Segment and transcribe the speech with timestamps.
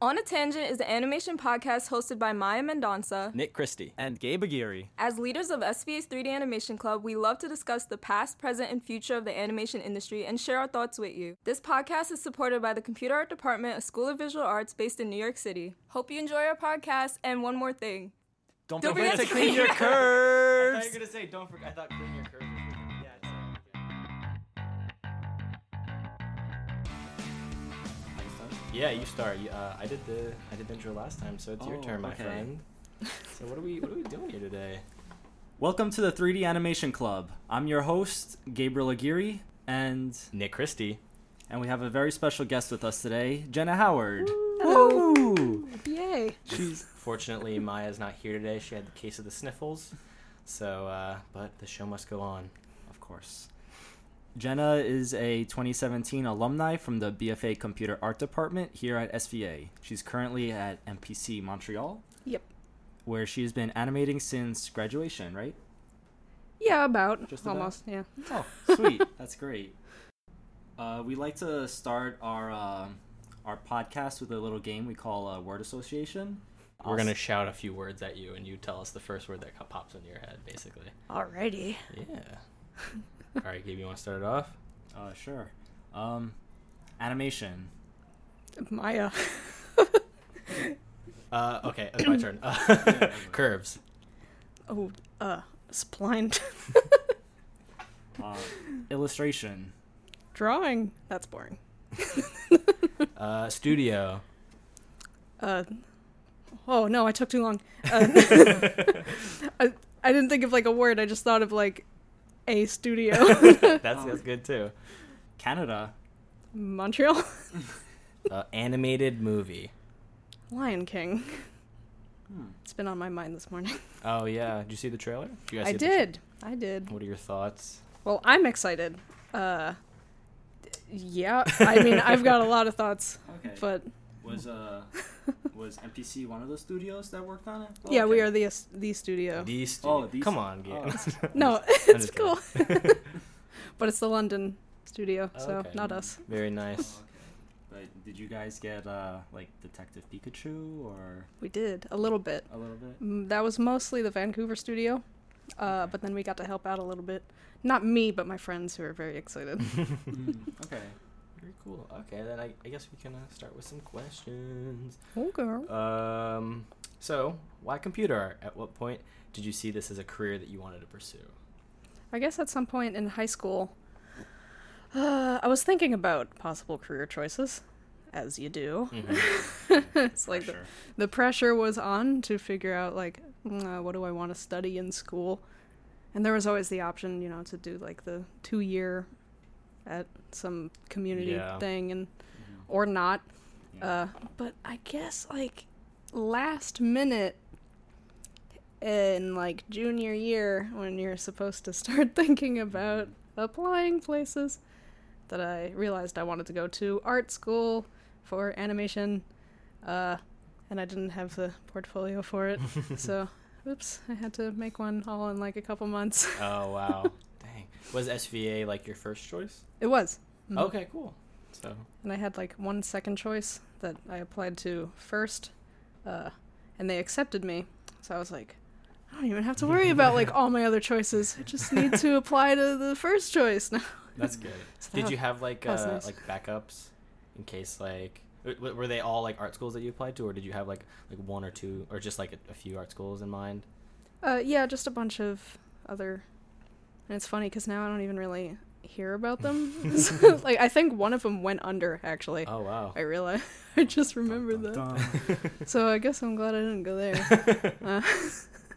[0.00, 3.34] On a Tangent is an animation podcast hosted by Maya Mendonça.
[3.34, 3.92] Nick Christie.
[3.98, 4.84] And Gabe Aguirre.
[4.96, 8.80] As leaders of SVA's 3D Animation Club, we love to discuss the past, present, and
[8.80, 11.36] future of the animation industry and share our thoughts with you.
[11.42, 15.00] This podcast is supported by the Computer Art Department, a school of visual arts based
[15.00, 15.74] in New York City.
[15.88, 18.12] Hope you enjoy our podcast, and one more thing.
[18.68, 20.76] Don't, Don't forget, forget to to clean your curves.
[20.76, 21.70] I thought you were gonna say don't forget.
[21.70, 22.17] I thought clean your
[28.78, 29.38] Yeah, you start.
[29.52, 32.00] Uh, I did the I did the intro last time, so it's your Oh, turn,
[32.00, 32.22] my okay.
[32.22, 32.60] friend.
[33.38, 34.78] So what are we what are we doing here today?
[35.58, 37.30] Welcome to the 3D Animation Club.
[37.50, 40.98] I'm your host, Gabriel Aguirre, and Nick Christie.
[41.50, 44.28] and we have a very special guest with us today, Jenna Howard.
[44.62, 45.12] Hello.
[45.12, 45.68] Woo!
[45.84, 46.36] Yay.
[46.44, 48.60] She's Fortunately, Maya's not here today.
[48.60, 49.92] She had the case of the sniffles.
[50.44, 52.48] So, uh, but the show must go on.
[52.90, 53.48] Of course.
[54.38, 59.68] Jenna is a 2017 alumni from the BFA Computer Art Department here at SVA.
[59.82, 62.42] She's currently at MPC Montreal, Yep.
[63.04, 65.54] where she's been animating since graduation, right?
[66.60, 67.28] Yeah, about.
[67.28, 67.56] Just about?
[67.56, 68.04] Almost, yeah.
[68.30, 69.02] Oh, sweet.
[69.18, 69.74] That's great.
[70.78, 72.86] Uh, we like to start our uh,
[73.44, 76.40] our podcast with a little game we call uh, word association.
[76.86, 79.40] We're gonna shout a few words at you, and you tell us the first word
[79.40, 80.86] that pops into your head, basically.
[81.10, 81.74] Alrighty.
[81.96, 82.04] Yeah.
[83.44, 84.48] All right, Gabe, you want to start it off?
[84.96, 85.50] Uh, sure.
[85.94, 86.32] Um,
[87.00, 87.68] animation.
[88.70, 89.10] Maya.
[91.30, 92.38] Uh, okay, it's my turn.
[92.42, 93.78] Uh, curves.
[94.68, 96.40] oh, uh, splined.
[98.20, 98.36] Uh,
[98.90, 99.72] illustration.
[100.34, 100.90] Drawing.
[101.08, 101.56] That's boring.
[103.16, 104.20] Uh, studio.
[105.38, 105.62] Uh,
[106.66, 107.60] oh no, I took too long.
[107.84, 108.08] Uh,
[109.60, 109.72] I,
[110.02, 110.98] I didn't think of like a word.
[110.98, 111.84] I just thought of like
[112.48, 113.14] a studio.
[113.82, 114.70] That's that's good too.
[115.38, 115.92] Canada.
[116.54, 117.22] Montreal.
[118.30, 119.70] Uh, animated movie.
[120.50, 121.22] Lion King.
[122.30, 122.42] Hmm.
[122.62, 123.72] It's been on my mind this morning.
[124.04, 125.28] Oh yeah, did you see the trailer?
[125.46, 126.18] Did you guys I see the tra- did.
[126.42, 126.90] I did.
[126.90, 127.80] what are your thoughts?
[128.04, 128.96] Well, I'm excited.
[129.32, 129.72] Uh,
[130.90, 131.42] yeah.
[131.60, 133.54] I mean, I've got a lot of thoughts, Okay.
[133.60, 133.82] but
[134.22, 134.82] was uh
[135.58, 137.70] was MPC one of those studios that worked on it?
[137.90, 139.42] yeah, we are the the studio.
[139.44, 140.06] The Oh, studio.
[140.12, 140.94] the Come stu- on, Gabe.
[141.24, 141.28] oh.
[141.42, 141.60] No,
[141.94, 142.38] it's cool.
[143.78, 145.70] but it's the London studio, so Okay.
[145.74, 146.18] not us.
[146.28, 146.98] Very Oh, nice.
[146.98, 147.04] okay.
[147.70, 152.44] But did you guys get uh like Detective Pikachu or We did a little bit.
[152.52, 152.94] a little bit?
[153.02, 155.02] Mm, That was mostly the Vancouver studio,
[155.58, 155.90] uh, Okay.
[155.92, 157.22] but then we got to help out a little bit.
[157.62, 159.58] Not me, but my friends who are very excited.
[159.58, 160.82] Mm, okay.
[161.40, 161.88] Very cool.
[162.00, 164.98] Okay, then I, I guess we can uh, start with some questions.
[165.16, 165.42] okay.
[165.72, 166.66] Um,
[167.00, 168.38] so why computer art?
[168.42, 169.00] At what point
[169.32, 171.18] did you see this as a career that you wanted to pursue?
[172.12, 173.72] I guess at some point in high school,
[174.94, 177.60] uh, I was thinking about possible career choices,
[178.12, 178.88] as you do.
[178.92, 179.84] Mhm.
[179.94, 180.66] it's like the, Pressure.
[180.96, 184.40] the pressure was on to figure out like mm, uh, what do I want to
[184.40, 185.40] study in school,
[186.14, 189.06] and there was always the option, you know, to do like the two year
[189.88, 191.58] at some community Yeah.
[191.58, 192.62] thing and Mhm.
[192.68, 193.20] or not.
[193.80, 194.06] Uh,
[194.36, 195.66] but I guess like
[196.12, 197.36] last minute
[198.80, 204.58] in like junior year when you're supposed to start thinking about applying places
[205.28, 207.86] that I realized I wanted to go to art school
[208.22, 209.22] for animation
[209.86, 210.16] uh,
[210.70, 212.60] and I didn't have the portfolio for it.
[212.96, 213.28] so
[213.66, 216.26] oops, I had to make one all in like a couple months.
[216.40, 217.12] oh wow.
[217.92, 219.62] Was SVA like your first choice?
[219.80, 220.18] it was.
[220.50, 220.58] Mhm.
[220.58, 221.14] Okay, cool.
[221.52, 221.74] So
[222.04, 225.50] and I had like one second choice that I applied to first,
[226.06, 226.30] uh,
[226.78, 227.66] and they accepted me.
[228.02, 228.56] So I was like,
[229.12, 231.36] I don't even have to worry about like all my other choices.
[231.38, 233.82] I just need to apply to the first choice now.
[234.16, 234.52] that's good.
[234.80, 236.06] So Did that- you have like uh, nice.
[236.06, 236.84] like backups
[237.36, 238.20] in case like
[238.60, 240.84] were they all like art schools that you applied to, or did you have like
[241.10, 243.62] like one or two, or just like a, a few art schools in mind?
[244.22, 245.58] Uh, yeah, just a bunch of
[245.88, 246.22] other.
[247.08, 249.72] And it's funny because now I don't even really hear about them.
[249.98, 252.46] So, like I think one of them went under actually.
[252.46, 252.92] Oh wow.
[252.96, 253.42] I realize.
[253.76, 254.74] I just remembered that.
[254.74, 254.96] Dun,
[255.28, 255.66] dun.
[255.66, 257.74] So I guess I'm glad I didn't go there.
[257.84, 258.02] Uh,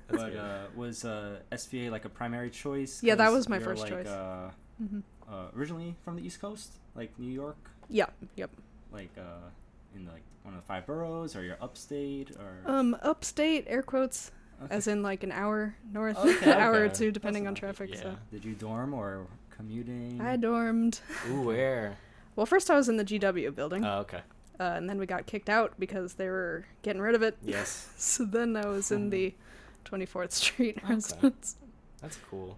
[0.08, 3.02] but uh, was uh, SVA like a primary choice?
[3.02, 4.08] Yeah, that was my you're, first like, choice.
[4.08, 4.52] Uh,
[4.82, 5.04] mhm.
[5.30, 7.58] uh, originally from the East Coast, like New York,
[7.90, 8.08] Yeah.
[8.36, 8.52] Yep.
[8.92, 9.50] like uh,
[9.96, 14.28] in like one of the five boroughs, or you're upstate, or Um, upstate air quotes
[14.30, 14.41] Okay.
[14.70, 17.96] As in like an hour north, Okay, hour or two depending on not- traffic.
[17.96, 20.20] So Did you dorm or commuting?
[20.22, 21.00] I dormed.
[21.30, 21.98] Ooh, where?
[22.36, 24.22] Well, first I was in the GW building, Oh, okay.
[24.58, 27.38] uh, and then we got kicked out because they were getting rid of it.
[27.44, 29.34] Yes, So then I was in the
[29.84, 30.94] 24th Street Okay.
[30.94, 31.58] residence.
[32.02, 32.58] that's cool.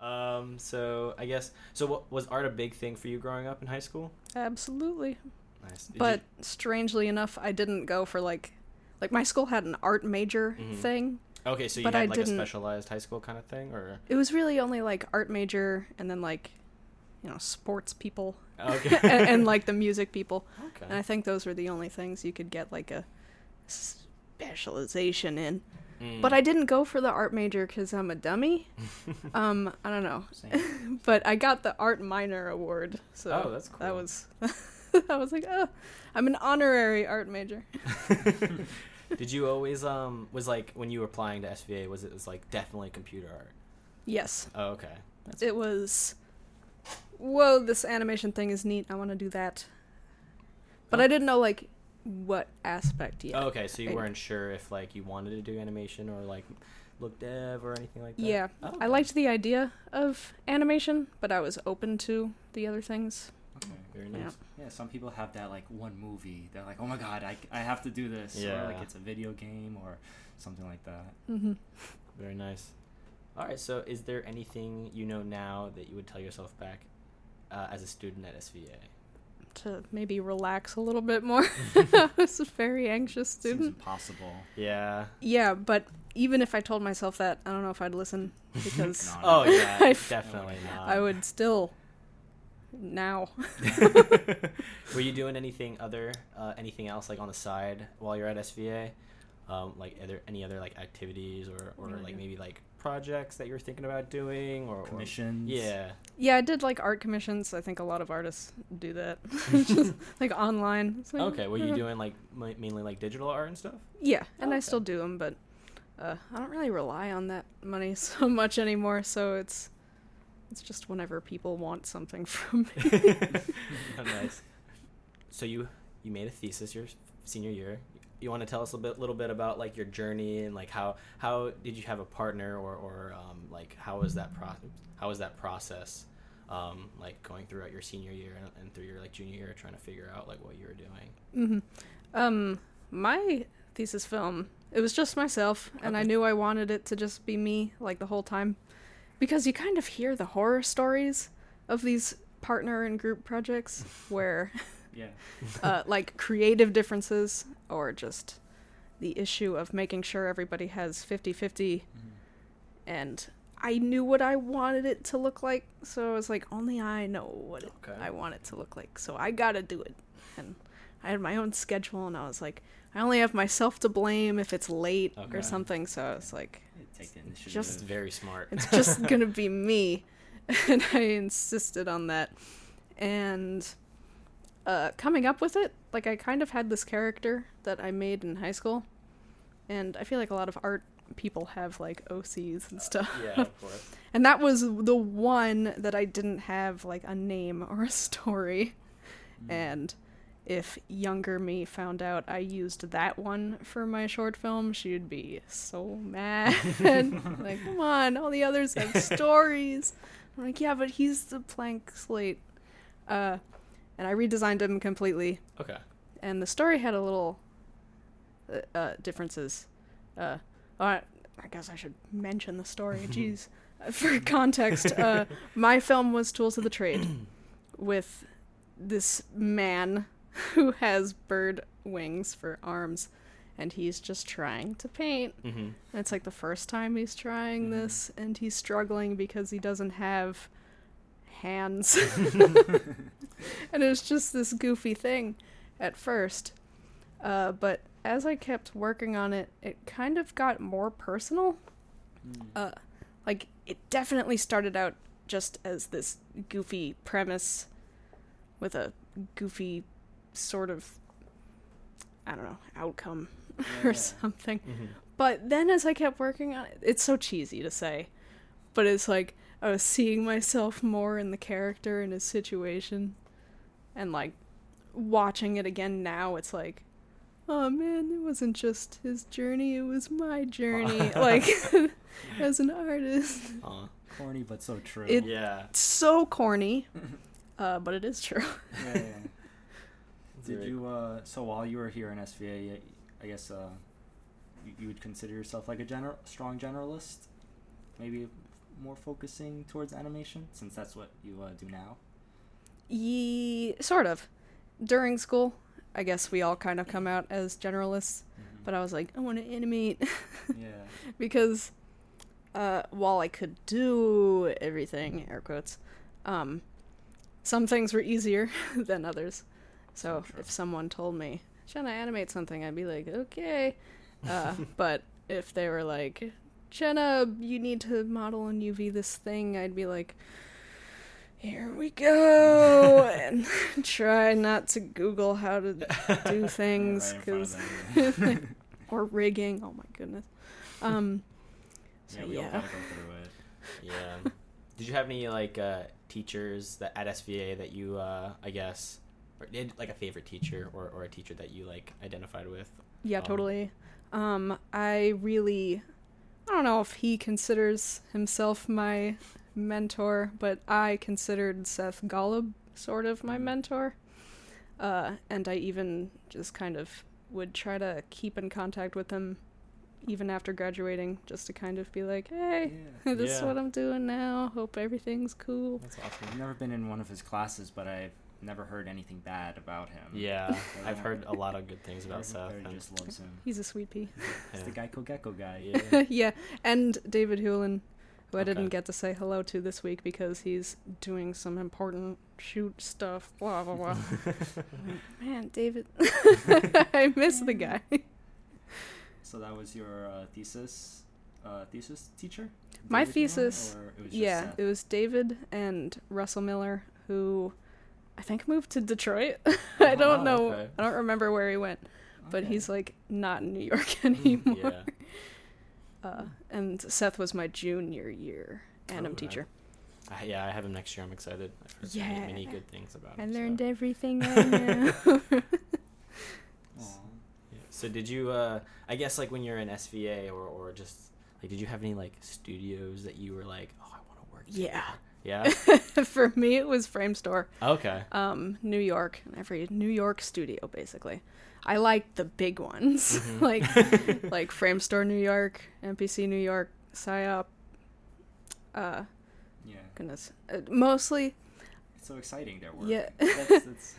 [0.00, 1.84] Um, so I guess so.
[1.86, 4.10] What was art a big thing for you growing up in high school?
[4.36, 5.18] Absolutely.
[5.68, 5.88] Nice.
[5.88, 8.52] Did but strangely enough, I didn't go for like,
[9.00, 10.76] like my school had an art major Mhm.
[10.76, 11.18] thing.
[11.46, 13.72] okay, so you but had I like didn't- a specialized high school kind of thing,
[13.72, 16.50] or It was really only like art major and then like,
[17.22, 20.44] you know, sports people okay, and, and like the music people.
[20.68, 20.86] Okay.
[20.88, 23.04] And I think those were the only things you could get like a
[23.66, 25.62] specialization in.
[26.00, 26.20] Mm.
[26.22, 28.68] But I didn't go for the art major because I'm a dummy.
[29.34, 30.24] um, I don't know.
[31.04, 33.78] But I got the art minor award, so Oh, that's cool.
[33.80, 34.26] that was.
[35.08, 35.68] I was like, oh,
[36.14, 37.64] I'm an honorary art major.
[39.16, 42.26] Did you always um was like when you were applying to SVA was it was
[42.26, 43.50] like definitely computer art?
[44.04, 44.94] Yes, Oh, okay.
[45.26, 46.14] That's it was.
[47.18, 48.86] Whoa, this animation thing is neat.
[48.88, 49.66] I want to do that.
[50.90, 51.02] But Oh.
[51.02, 51.68] I didn't know like
[52.04, 53.42] what aspect yet.
[53.42, 56.22] Oh, okay, so you I- weren't sure if like you wanted to do animation or
[56.22, 56.44] like
[57.00, 58.22] look dev or anything like that.
[58.22, 62.82] Yeah, Oh, I liked the idea of animation, but I was open to the other
[62.82, 63.30] things.
[63.64, 63.76] Okay.
[63.94, 64.24] Very Yeah.
[64.24, 64.36] nice.
[64.58, 66.48] Yeah, some people have that like one movie.
[66.52, 68.36] They're like, oh my god, I, I have to do this.
[68.36, 68.64] Or Yeah.
[68.64, 69.98] like it's a video game or
[70.38, 71.06] something like that.
[71.30, 71.52] Mm-hmm.
[72.18, 72.68] Very nice.
[73.36, 76.80] All right, so is there anything you know now that you would tell yourself back
[77.52, 78.74] uh, as a student at SVA?
[79.62, 81.44] To maybe relax a little bit more.
[81.76, 83.66] I was a very anxious Seems student.
[83.76, 84.32] impossible.
[84.56, 85.06] Yeah.
[85.20, 85.84] Yeah, but
[86.14, 88.32] even if I told myself that, I don't know if I'd listen
[88.64, 90.88] because Oh yeah, I- definitely not.
[90.88, 91.72] I would still
[92.72, 93.28] now.
[94.94, 98.36] Were you doing anything other, uh, anything else like on the side while you're at
[98.36, 98.90] SVA?
[99.48, 101.96] Um, like are there any other like activities or, or Yeah.
[102.02, 105.48] like maybe like projects that you're thinking about doing or or- Commissions.
[105.50, 105.90] Yeah.
[106.18, 107.54] Yeah, I did like art commissions.
[107.54, 109.18] I think a lot of artists do that,
[109.50, 111.04] just like online.
[111.12, 111.46] Like, Okay.
[111.48, 113.74] Were you uh, doing like ma- mainly like digital art and stuff?
[114.00, 114.60] Yeah, and I Okay.
[114.60, 115.34] still do them, but
[115.98, 119.02] uh, I don't really rely on that money so much anymore.
[119.02, 119.70] So it's
[120.50, 122.90] it's just whenever people want something from me.
[123.98, 124.42] Oh, nice.
[125.30, 125.68] So you
[126.02, 126.86] you made a thesis your
[127.24, 127.78] senior year.
[128.20, 130.70] You want to tell us a bit, little bit about like your journey and like
[130.70, 134.56] how how did you have a partner or or um, like how was that pro-
[134.96, 136.06] how was that process
[136.48, 139.74] um, like going throughout your senior year and, and through your like junior year trying
[139.74, 141.10] to figure out like what you were doing.
[141.34, 141.58] hmm
[142.14, 142.58] Um,
[142.90, 143.44] my
[143.74, 147.36] thesis film, it was just myself, and I knew I wanted it to just be
[147.36, 148.56] me like the whole time,
[149.18, 151.30] because you kind of hear the horror stories
[151.68, 154.52] of these partner and group projects where
[154.94, 155.08] Yeah.
[155.62, 158.40] uh, like creative differences or just
[159.00, 161.82] the issue of making sure everybody has 50-50
[162.86, 163.26] and
[163.60, 167.06] I knew what I wanted it to look like, so I was like, only I
[167.08, 167.98] know what it, Okay.
[168.00, 169.94] I want it to look like, so I gotta do it.
[170.36, 170.54] And
[171.02, 172.62] I had my own schedule, and I was like,
[172.94, 175.38] I only have myself to blame if it's late Okay.
[175.38, 176.62] or something, so I was like,
[176.98, 177.52] Take the initiative.
[177.52, 178.48] Just- It's very smart.
[178.52, 180.04] it's just gonna be me,
[180.68, 182.30] and I insisted on that.
[182.96, 183.66] And
[184.66, 188.24] uh, coming up with it, like I kind of had this character that I made
[188.24, 188.84] in high school,
[189.68, 190.82] and I feel like a lot of art
[191.16, 193.10] people have like OCs and stuff.
[193.24, 193.90] yeah, of course.
[194.14, 198.74] And that was the one that I didn't have like a name or a story.
[199.46, 199.52] Mm.
[199.52, 199.94] And
[200.48, 205.40] if younger me found out I used that one for my short film, she'd be
[205.46, 206.56] so mad.
[206.80, 209.92] like, come on, all the others have stories.
[210.36, 212.40] I'm like, yeah, but he's the blank slate.
[213.06, 213.36] Uh,
[213.98, 215.40] and I redesigned him completely.
[215.60, 215.76] Okay.
[216.22, 217.38] And the story had a little
[218.50, 219.66] uh, uh, differences.
[220.16, 220.38] Uh,
[220.80, 221.02] I,
[221.42, 223.00] I guess I should mention the story.
[223.10, 223.48] Jeez.
[223.90, 227.06] For context, uh, my film was Tools of the Trade
[227.76, 228.24] with
[228.78, 230.06] this man
[230.54, 233.08] who has bird wings for arms
[233.56, 235.34] and he's just trying to paint.
[235.42, 235.58] Mm-hmm.
[235.58, 237.70] And it's like the first time he's trying Mhm.
[237.70, 240.48] this and he's struggling because he doesn't have
[241.40, 241.96] hands.
[243.72, 245.34] and it was just this goofy thing
[245.80, 246.52] at first.
[247.20, 251.56] Uh, but as I kept working on it, it kind of got more personal.
[252.28, 252.46] Mm.
[252.54, 252.70] Uh,
[253.26, 254.94] like, it definitely started out
[255.26, 256.18] just as this
[256.48, 257.66] goofy premise
[258.60, 258.92] with a
[259.34, 259.82] goofy
[260.38, 260.88] sort of,
[262.26, 263.28] I don't know, outcome
[263.84, 263.92] or Yeah.
[263.92, 264.60] something.
[264.60, 264.84] Mm-hmm.
[265.16, 268.08] But then as I kept working on it, it's so cheesy to say,
[268.74, 273.16] but it's like I was seeing myself more in the character and his situation,
[273.96, 274.32] and like
[274.94, 276.84] watching it again now, it's like,
[277.48, 281.10] oh man, it wasn't just his journey; it was my journey.
[281.16, 281.48] like
[282.40, 285.06] as an artist, Uh, Corny but so true.
[285.08, 285.64] It- yeah.
[285.72, 286.86] so corny,
[287.58, 288.44] uh, but it is true.
[288.84, 289.02] yeah, yeah.
[290.48, 292.80] Did Very you uh so while you were here in SVA,
[293.22, 293.68] I guess uh
[294.66, 297.18] you, you would consider yourself like a gener- strong generalist?
[297.98, 298.28] Maybe
[298.82, 301.96] more focusing towards animation since that's what you uh, do now.
[302.88, 304.28] Ye sort of.
[304.82, 305.54] during school,
[305.94, 308.22] I guess we all kind of come out as generalists,
[308.64, 310.00] but I was like, I want to animate
[310.56, 310.68] yeah.
[311.18, 311.72] because
[312.54, 315.78] uh, while I could do everything, air quotes,
[316.24, 316.62] um,
[317.42, 319.42] some things were easier than others.
[319.98, 323.74] So if someone told me, Jenna, animate something, I'd be like, okay.
[324.28, 326.30] Uh, but if they were like,
[326.70, 330.14] Jenna, you need to model and UV this thing, I'd be like,
[331.36, 333.44] here we go, and
[333.82, 335.74] try not to Google how to
[336.26, 338.38] do things Right in front because
[338.90, 339.64] or rigging.
[339.64, 340.24] Oh my goodness.
[340.80, 341.24] Um,
[342.06, 342.50] so yeah, we all yeah.
[342.52, 343.30] gotta through it.
[343.82, 344.30] Yeah.
[344.76, 349.00] Did you have any like uh, teachers that at SVA that you uh, I guess
[349.40, 352.70] or did like a favorite teacher or, or a teacher that you like identified with?
[353.02, 353.70] Yeah, Um, totally.
[354.12, 355.82] Um, I really,
[356.48, 359.16] I don't know if he considers himself my
[359.54, 363.42] mentor, but I considered Seth Golub sort of my Mhm.
[363.42, 363.94] mentor.
[364.80, 369.36] Uh, and I even just kind of would try to keep in contact with him
[370.06, 372.72] even after graduating, just to kind of be like, hey,
[373.04, 373.14] Yeah.
[373.16, 374.50] this is what I'm doing now.
[374.54, 375.78] Hope everything's cool.
[375.78, 376.28] That's awesome.
[376.30, 379.88] I've never been in one of his classes, but I've never heard anything bad about
[379.90, 380.04] him.
[380.14, 382.50] Yeah, So I've heard a lot of good things about Seth.
[382.50, 383.30] Everybody just loves him.
[383.44, 384.08] He's a sweet pea.
[384.52, 384.86] He's the yeah.
[384.86, 385.62] Geico Gecko guy.
[385.92, 386.04] Yeah.
[386.08, 386.30] yeah,
[386.64, 387.80] and David Hewlin,
[388.30, 388.50] who I Okay.
[388.50, 393.32] didn't get to say hello to this week because he's doing some important shoot stuff.
[393.38, 393.96] Blah blah blah.
[395.20, 397.80] Man, David, I miss the guy.
[399.22, 401.02] So that was your uh, thesis,
[401.44, 402.48] uh, thesis teacher.
[402.88, 404.58] My David Newman, thesis- or it was just yeah, Seth?
[404.58, 407.52] it was David and Russell Miller who
[408.18, 409.36] I think moved to Detroit.
[409.80, 410.52] I don't Oh, know.
[410.52, 410.68] okay.
[410.78, 411.78] I don't remember where he went,
[412.30, 412.52] but Okay.
[412.52, 414.56] he's like not in New York anymore.
[414.58, 414.82] yeah.
[416.02, 419.46] Uh, and Seth was my junior year anim Oh, teacher.
[420.10, 421.04] I, yeah, I have him next year.
[421.06, 421.52] I'm excited.
[421.64, 423.32] I've heard so many, many good things about I him.
[423.32, 424.92] so- learned everything I know.
[425.30, 425.40] Yeah.
[427.70, 428.30] So did you?
[428.30, 430.98] Uh, I guess like when you're in SVA or or just
[431.42, 434.34] like, did you have any like studios that you were like, oh, I want to
[434.34, 434.44] work?
[434.48, 434.72] Yeah.
[434.72, 434.82] there"?
[435.28, 435.48] Yeah.
[436.14, 438.02] For me, it was Framestore, okay.
[438.12, 441.20] um, New York, every New York studio, basically.
[441.66, 443.40] I like the big ones, Mhm.
[443.50, 443.64] like
[444.36, 447.46] like Framestore New York, MPC New York, PSYOP.
[448.74, 449.04] Uh,
[449.66, 451.34] Yeah, goodness, uh, mostly,
[451.98, 452.88] it's so exciting their work.
[452.88, 453.08] Yeah.
[453.18, 453.94] That's, that's,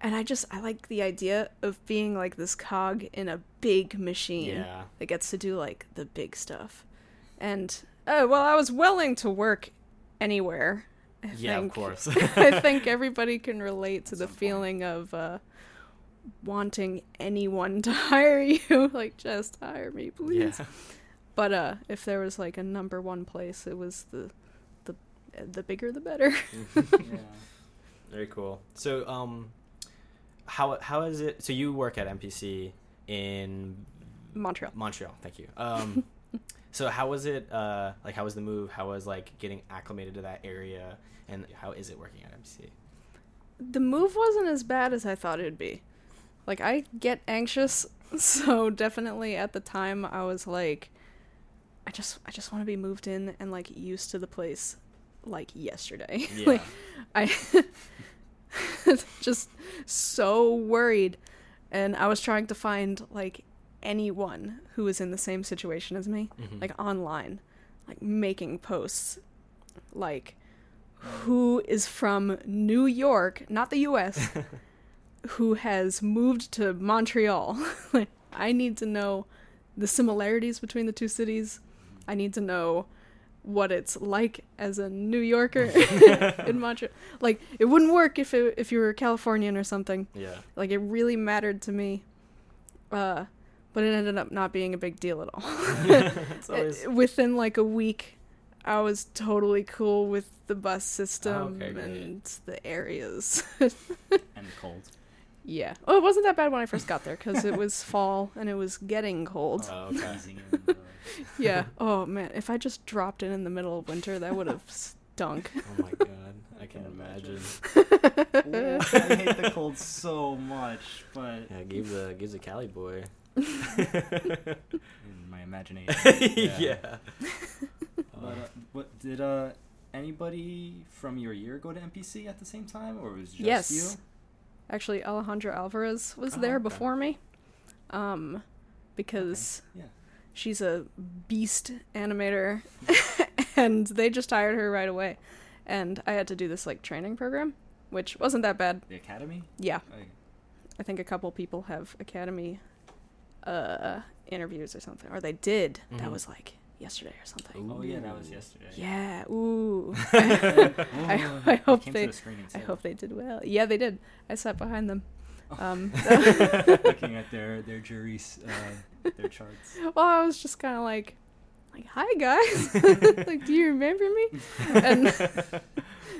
[0.00, 3.98] and I just I like the idea of being like this cog in a big
[3.98, 4.82] machine Yeah.
[4.98, 6.84] that gets to do like the big stuff,
[7.38, 9.70] and oh well, I was willing to work
[10.24, 10.84] anywhere.
[11.22, 12.08] I Yeah, of course.
[12.36, 14.38] I think everybody can relate to the some point.
[14.38, 15.38] feeling of uh,
[16.42, 18.90] wanting anyone to hire you.
[18.92, 20.58] like, just hire me, please.
[20.58, 20.66] Yeah.
[21.36, 24.30] But uh, if there was like a number one place, it was the
[24.84, 24.94] the
[25.52, 26.32] the bigger the better.
[26.76, 26.82] yeah.
[28.10, 28.60] Very cool.
[28.74, 29.50] So, um,
[30.46, 31.42] how how is it?
[31.42, 32.70] So you work at MPC
[33.08, 33.84] in
[34.34, 34.70] Montreal.
[34.76, 35.14] Montreal.
[35.22, 35.48] Thank you.
[35.56, 36.04] Um,
[36.74, 37.50] so how was it?
[37.52, 38.72] Uh, like how was the move?
[38.72, 40.98] How was like getting acclimated to that area?
[41.28, 42.68] And how is it working at MPC?
[43.60, 45.82] The move wasn't as bad as I thought it'd be.
[46.48, 50.90] Like I get anxious, so definitely at the time I was like,
[51.86, 54.76] I just I just want to be moved in and like used to the place,
[55.24, 56.26] like yesterday.
[56.36, 56.46] Yeah.
[56.46, 56.62] like
[57.14, 57.32] I
[59.20, 59.48] just
[59.86, 61.18] so worried
[61.70, 63.44] and I was trying to find like
[63.84, 66.60] anyone who is in the same situation as me Mhm.
[66.60, 67.40] like online
[67.86, 69.18] like making posts
[69.92, 70.34] like
[70.96, 74.30] who is from New York not the US
[75.30, 77.58] who has moved to Montreal
[77.92, 79.26] like I need to know
[79.76, 81.60] the similarities between the two cities
[82.08, 82.86] I need to know
[83.42, 85.64] what it's like as a New Yorker
[86.46, 86.90] in Montreal.
[87.20, 90.06] Like it wouldn't work if it, if you were a Californian or something.
[90.14, 90.36] yeah.
[90.56, 92.04] Like it really mattered to me.
[92.90, 93.26] Uh,
[93.74, 95.42] but it ended up not being a big deal at all.
[95.84, 98.16] it's always Within like a week,
[98.64, 101.84] I was totally cool with the bus system Oh, okay, great.
[101.86, 103.42] and the areas.
[103.60, 103.70] And
[104.46, 104.82] the cold.
[105.44, 105.74] yeah.
[105.86, 108.48] Oh, it wasn't that bad when I first got there because it was fall and
[108.48, 109.68] it was getting cold.
[109.70, 109.98] Oh, okay.
[109.98, 110.76] Freezing in the-
[111.38, 111.64] yeah.
[111.78, 114.62] Oh man, if I just dropped in in the middle of winter, that would have
[114.68, 115.50] stunk.
[115.56, 117.40] Oh my god, I can can imagine.
[117.76, 123.04] Ooh, I hate the cold so much, but Yeah, gives a gives a Cali boy.
[123.36, 125.94] in my imagination.
[126.58, 126.76] yeah.
[128.20, 128.34] But, uh,
[128.72, 129.50] what did uh
[129.92, 133.40] anybody from your year go to MPC at the same time, or was it just
[133.40, 133.70] Yes.
[133.70, 133.98] you?
[134.70, 136.62] Actually, Alejandra Alvarez was Oh, there okay.
[136.62, 137.18] before me.
[137.90, 138.42] Um,
[138.96, 139.84] because Yeah.
[140.32, 140.86] she's a
[141.28, 142.62] beast animator,
[143.56, 145.18] and they just hired her right away.
[145.66, 147.54] And I had to do this like training program
[147.90, 148.82] which wasn't that bad.
[148.88, 149.44] The Academy?
[149.58, 150.04] Yeah, Oh, yeah.
[150.80, 152.58] I think a couple people have Academy
[153.46, 155.80] uh, interviews or something, or they did.
[155.92, 156.12] That Mhm.
[156.12, 157.70] was like yesterday or something.
[157.70, 158.66] Oh yeah, that was yesterday.
[158.76, 159.24] Yeah.
[159.30, 159.94] Ooh.
[159.96, 162.06] Oh, I, I hope they.
[162.06, 162.20] The
[162.54, 163.40] I hope they did well.
[163.44, 163.98] Yeah, they did.
[164.28, 165.02] I sat behind them.
[165.58, 169.76] Um, Looking at their their juries, uh, their charts.
[169.94, 171.16] well, I was just kind of like,
[171.74, 172.74] like, hi guys,
[173.26, 174.40] like, do you remember me?
[174.70, 175.06] And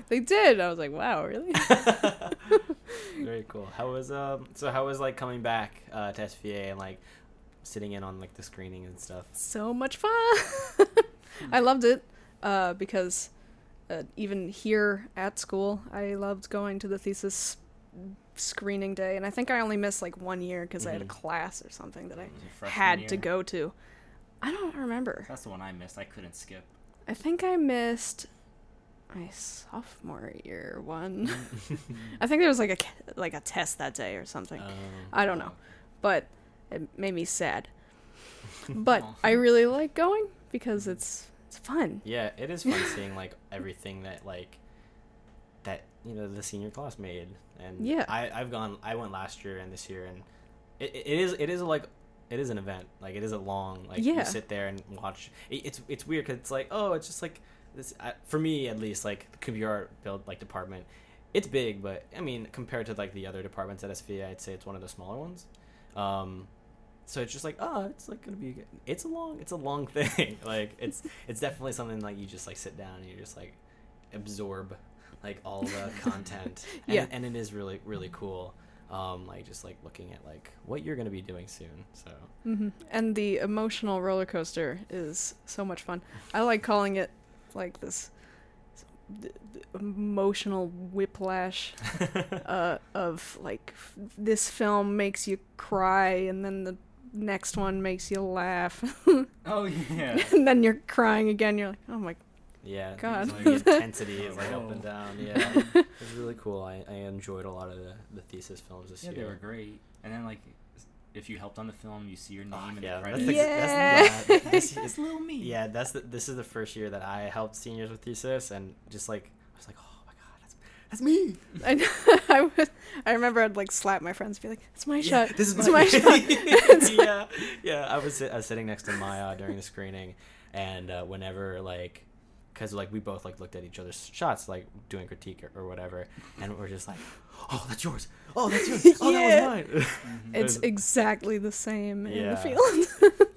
[0.08, 0.60] they did.
[0.60, 1.52] I was like, wow, really?
[3.18, 3.66] Very cool.
[3.76, 4.46] How was um?
[4.54, 7.00] So how was like coming back uh, to SVA and like
[7.62, 9.26] sitting in on like the screening and stuff?
[9.32, 10.10] so much fun.
[11.52, 12.02] I loved it
[12.42, 13.30] uh, because
[13.90, 17.56] uh, even here at school, I loved going to the thesis
[18.36, 21.04] screening day, and I think I only missed like one year because I had a
[21.04, 21.08] Mhm.
[21.08, 23.72] class or something that I Was it freshman had to go to.
[24.42, 25.24] I don't remember.
[25.28, 25.96] That's the one I missed.
[25.98, 26.64] I couldn't skip.
[27.08, 28.26] I think I missed
[29.14, 31.28] my sophomore year one.
[32.20, 34.60] I think there was like a like a test that day or something.
[34.60, 34.72] Um,
[35.12, 35.52] I don't know,
[36.00, 36.26] but
[36.70, 37.68] it made me sad.
[38.68, 39.04] But.
[39.22, 42.00] I really like going because it's it's fun.
[42.04, 44.58] yeah, it is fun seeing like everything that like
[45.64, 47.28] that you know the senior class made,
[47.58, 48.04] and Yeah.
[48.08, 48.78] I I've gone.
[48.82, 50.22] I went last year and this year, and
[50.80, 51.84] it, it is it is like
[52.30, 52.86] it is an event.
[53.02, 54.14] Like it is a long like Yeah.
[54.14, 55.30] you sit there and watch.
[55.50, 57.40] It, it's it's weird because it's like oh it's just like
[57.74, 60.84] this I, for me at least like the computer art build like department.
[61.32, 64.52] It's big, but I mean compared to like the other departments at SVA, I'd say
[64.52, 65.46] it's one of the smaller ones.
[65.96, 66.46] Um,
[67.06, 69.86] so it's just like oh it's like gonna be it's a long it's a long
[69.88, 73.36] thing like it's it's definitely something like you just like sit down and you just
[73.36, 73.52] like
[74.14, 74.74] absorb
[75.22, 77.06] like all the content and, Yeah.
[77.10, 78.54] and it is really really cool
[78.90, 82.10] um like just like looking at like what you're gonna be doing soon so
[82.46, 82.68] mm-hmm.
[82.90, 86.00] And the emotional roller coaster is so much fun.
[86.32, 87.10] I like calling it
[87.54, 88.10] like this
[89.20, 91.74] th- th- emotional whiplash
[92.46, 96.76] uh, of like f- this film makes you cry and then the
[97.12, 98.82] next one makes you laugh
[99.46, 100.22] Oh yeah.
[100.32, 102.16] and then you're crying again you're like oh my
[102.64, 103.28] yeah God.
[103.44, 104.70] the intensity is like up Oh.
[104.70, 108.60] and down yeah it's really cool I, I enjoyed a lot of the, the thesis
[108.60, 109.80] films this yeah, year they were great.
[110.02, 110.40] And then like,
[111.14, 113.02] if you helped on the film, you see your name Oh, in yeah, the that's
[113.02, 113.26] credits.
[113.26, 114.06] the, Yeah.
[114.26, 115.36] that's, yeah, this it's little me.
[115.36, 118.74] Yeah, that's the, this is the first year that I helped seniors with thesis, and
[118.90, 120.56] just like I was like, oh my god, that's
[120.90, 121.36] that's me.
[121.64, 122.70] I, I, would,
[123.06, 125.48] I remember I'd like slap my friends and be like it's my Yeah, shot This
[125.48, 127.26] is it's my, my shot yeah,
[127.62, 127.86] yeah.
[127.88, 130.14] I was I was sitting next to Maya during the screening,
[130.52, 132.04] and uh, whenever like,
[132.54, 135.68] because like we both like looked at each other's shots, like doing critique or, or
[135.68, 136.06] whatever,
[136.40, 136.96] and we're just like,
[137.52, 138.08] oh, that's yours.
[138.36, 138.98] Oh, that's yours.
[139.02, 139.40] Oh, Yeah.
[139.40, 139.86] that was mine.
[140.32, 140.36] Mhm.
[140.36, 142.60] it's exactly the same in the field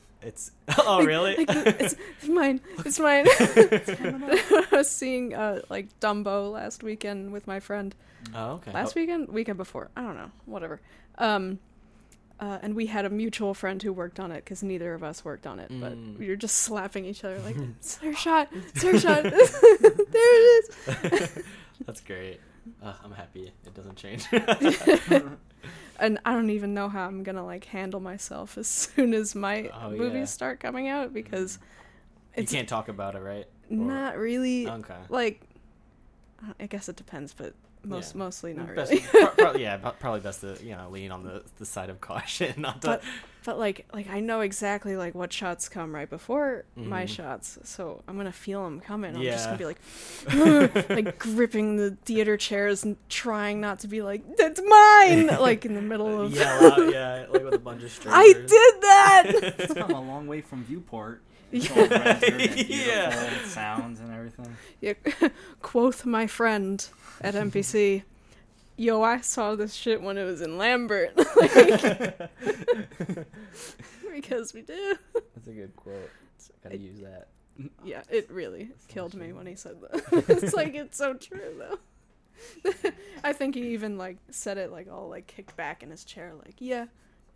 [0.22, 0.52] it's
[0.86, 1.36] oh really?
[1.38, 2.60] Like, it's, it's mine.
[2.86, 3.26] It's mine.
[3.30, 7.96] I was seeing uh, like Dumbo last weekend with my friend.
[8.36, 8.72] oh okay.
[8.74, 9.90] Last weekend, weekend before.
[9.96, 10.32] I don't know.
[10.46, 10.82] Whatever.
[11.18, 11.60] Um,
[12.40, 15.26] uh, and we had a mutual friend who worked on it because neither of us
[15.26, 15.70] worked on it.
[15.80, 16.18] But Mm.
[16.20, 18.50] we were just slapping each other like, "It's her shot.
[18.52, 19.24] It's her shot.
[19.24, 19.34] there
[20.14, 21.44] it is."
[21.86, 22.40] That's great.
[22.84, 24.26] Uh, I'm happy it doesn't change.
[26.00, 29.70] And I don't even know how I'm gonna like handle myself as soon as my
[29.82, 30.26] Oh, movies yeah.
[30.26, 31.58] start coming out because
[32.36, 33.46] you it's can't talk about it, right?
[33.70, 34.94] not really Okay.
[35.10, 35.42] like
[36.60, 37.54] I guess it depends, but
[37.88, 38.20] most Yeah.
[38.20, 39.04] mostly not Best- really.
[39.10, 42.54] pro- pro- yeah, probably best to you know lean on the, the side of caution,
[42.62, 42.88] not to.
[42.88, 43.04] But
[43.46, 47.10] but like like I know exactly like what shots come right before my Mhm.
[47.10, 49.16] shots, so I'm gonna feel them coming.
[49.16, 49.80] I'm just gonna be like
[50.90, 55.76] like gripping the theater chairs and trying not to be like that's mine, like in
[55.76, 56.34] the middle of.
[56.34, 58.14] yell out, yeah, like with a bunch of strangers.
[58.14, 59.56] I did that.
[59.60, 61.22] It's come a long way from Viewport.
[61.50, 61.70] Yeah.
[61.72, 63.46] all rendered and beautiful Yeah.
[63.46, 64.58] sounds and everything.
[64.82, 64.96] yeah.
[65.62, 66.86] Quoth my friend
[67.22, 68.04] at MPC.
[68.76, 71.18] Yo, I saw this shit when it was in Lambert.
[71.18, 72.30] Like,
[74.14, 75.00] because we did.
[75.14, 76.12] That's a good quote.
[76.64, 77.28] Gotta use that.
[77.84, 80.26] Yeah, it really That's killed me when he said that.
[80.30, 82.74] it's like it's so true though.
[83.24, 86.34] I think he even like said it like all like kicked back in his chair,
[86.36, 86.86] like, yeah,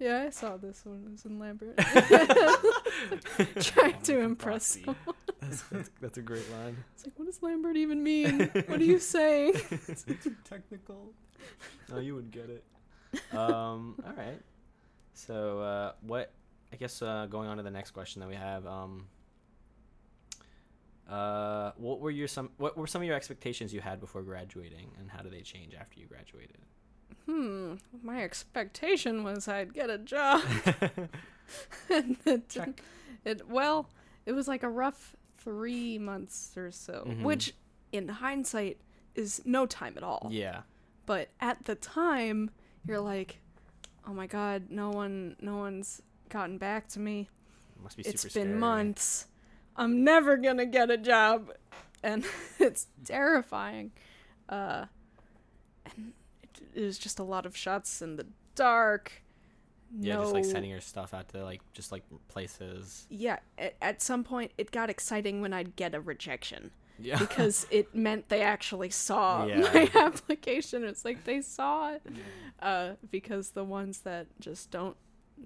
[0.01, 1.03] yeah, I saw this one.
[1.05, 1.77] it was in Lambert.
[3.63, 4.83] Trying to impress proxy.
[4.83, 5.15] someone.
[5.39, 6.75] That's, that's, that's a great line.
[6.95, 8.49] It's like, what does Lambert even mean?
[8.67, 9.53] What are you saying?
[9.87, 11.13] it's too technical.
[11.89, 12.63] No, you wouldn't get it.
[13.35, 13.95] Um.
[14.05, 14.39] all right.
[15.13, 16.31] So, uh, what?
[16.73, 18.65] I guess uh, going on to the next question that we have.
[18.65, 19.07] Um.
[21.09, 22.49] Uh, what were your some?
[22.57, 25.73] What were some of your expectations you had before graduating, and how did they change
[25.73, 26.57] after you graduated?
[27.31, 30.41] Hmm, my expectation was I'd get a job.
[31.89, 32.81] and it, Check.
[33.25, 33.89] it well,
[34.25, 37.23] it was like a rough three months or so, Mhm.
[37.23, 37.53] which
[37.91, 38.79] in hindsight
[39.15, 40.27] is no time at all.
[40.31, 40.61] Yeah.
[41.05, 42.51] but at the time,
[42.85, 43.39] you're like,
[44.07, 47.29] "Oh my god, no one no one's gotten back to me.
[47.83, 48.47] Must be It's been scary.
[48.59, 49.27] months.
[49.75, 51.51] I'm never going to get a job."
[52.03, 52.23] And
[52.59, 53.91] it's terrifying.
[54.47, 54.85] Uh
[55.85, 56.13] and
[56.75, 59.23] it, was just a lot of shots in the dark.
[59.99, 63.07] Yeah, no, just like sending your stuff out to like just like places.
[63.09, 67.17] yeah, at, at some point it got exciting when I'd get a rejection Yeah.
[67.19, 69.59] because it meant they actually saw Yeah.
[69.73, 70.85] my application.
[70.85, 72.01] It's like they saw it.
[72.61, 74.95] Uh, because the ones that just don't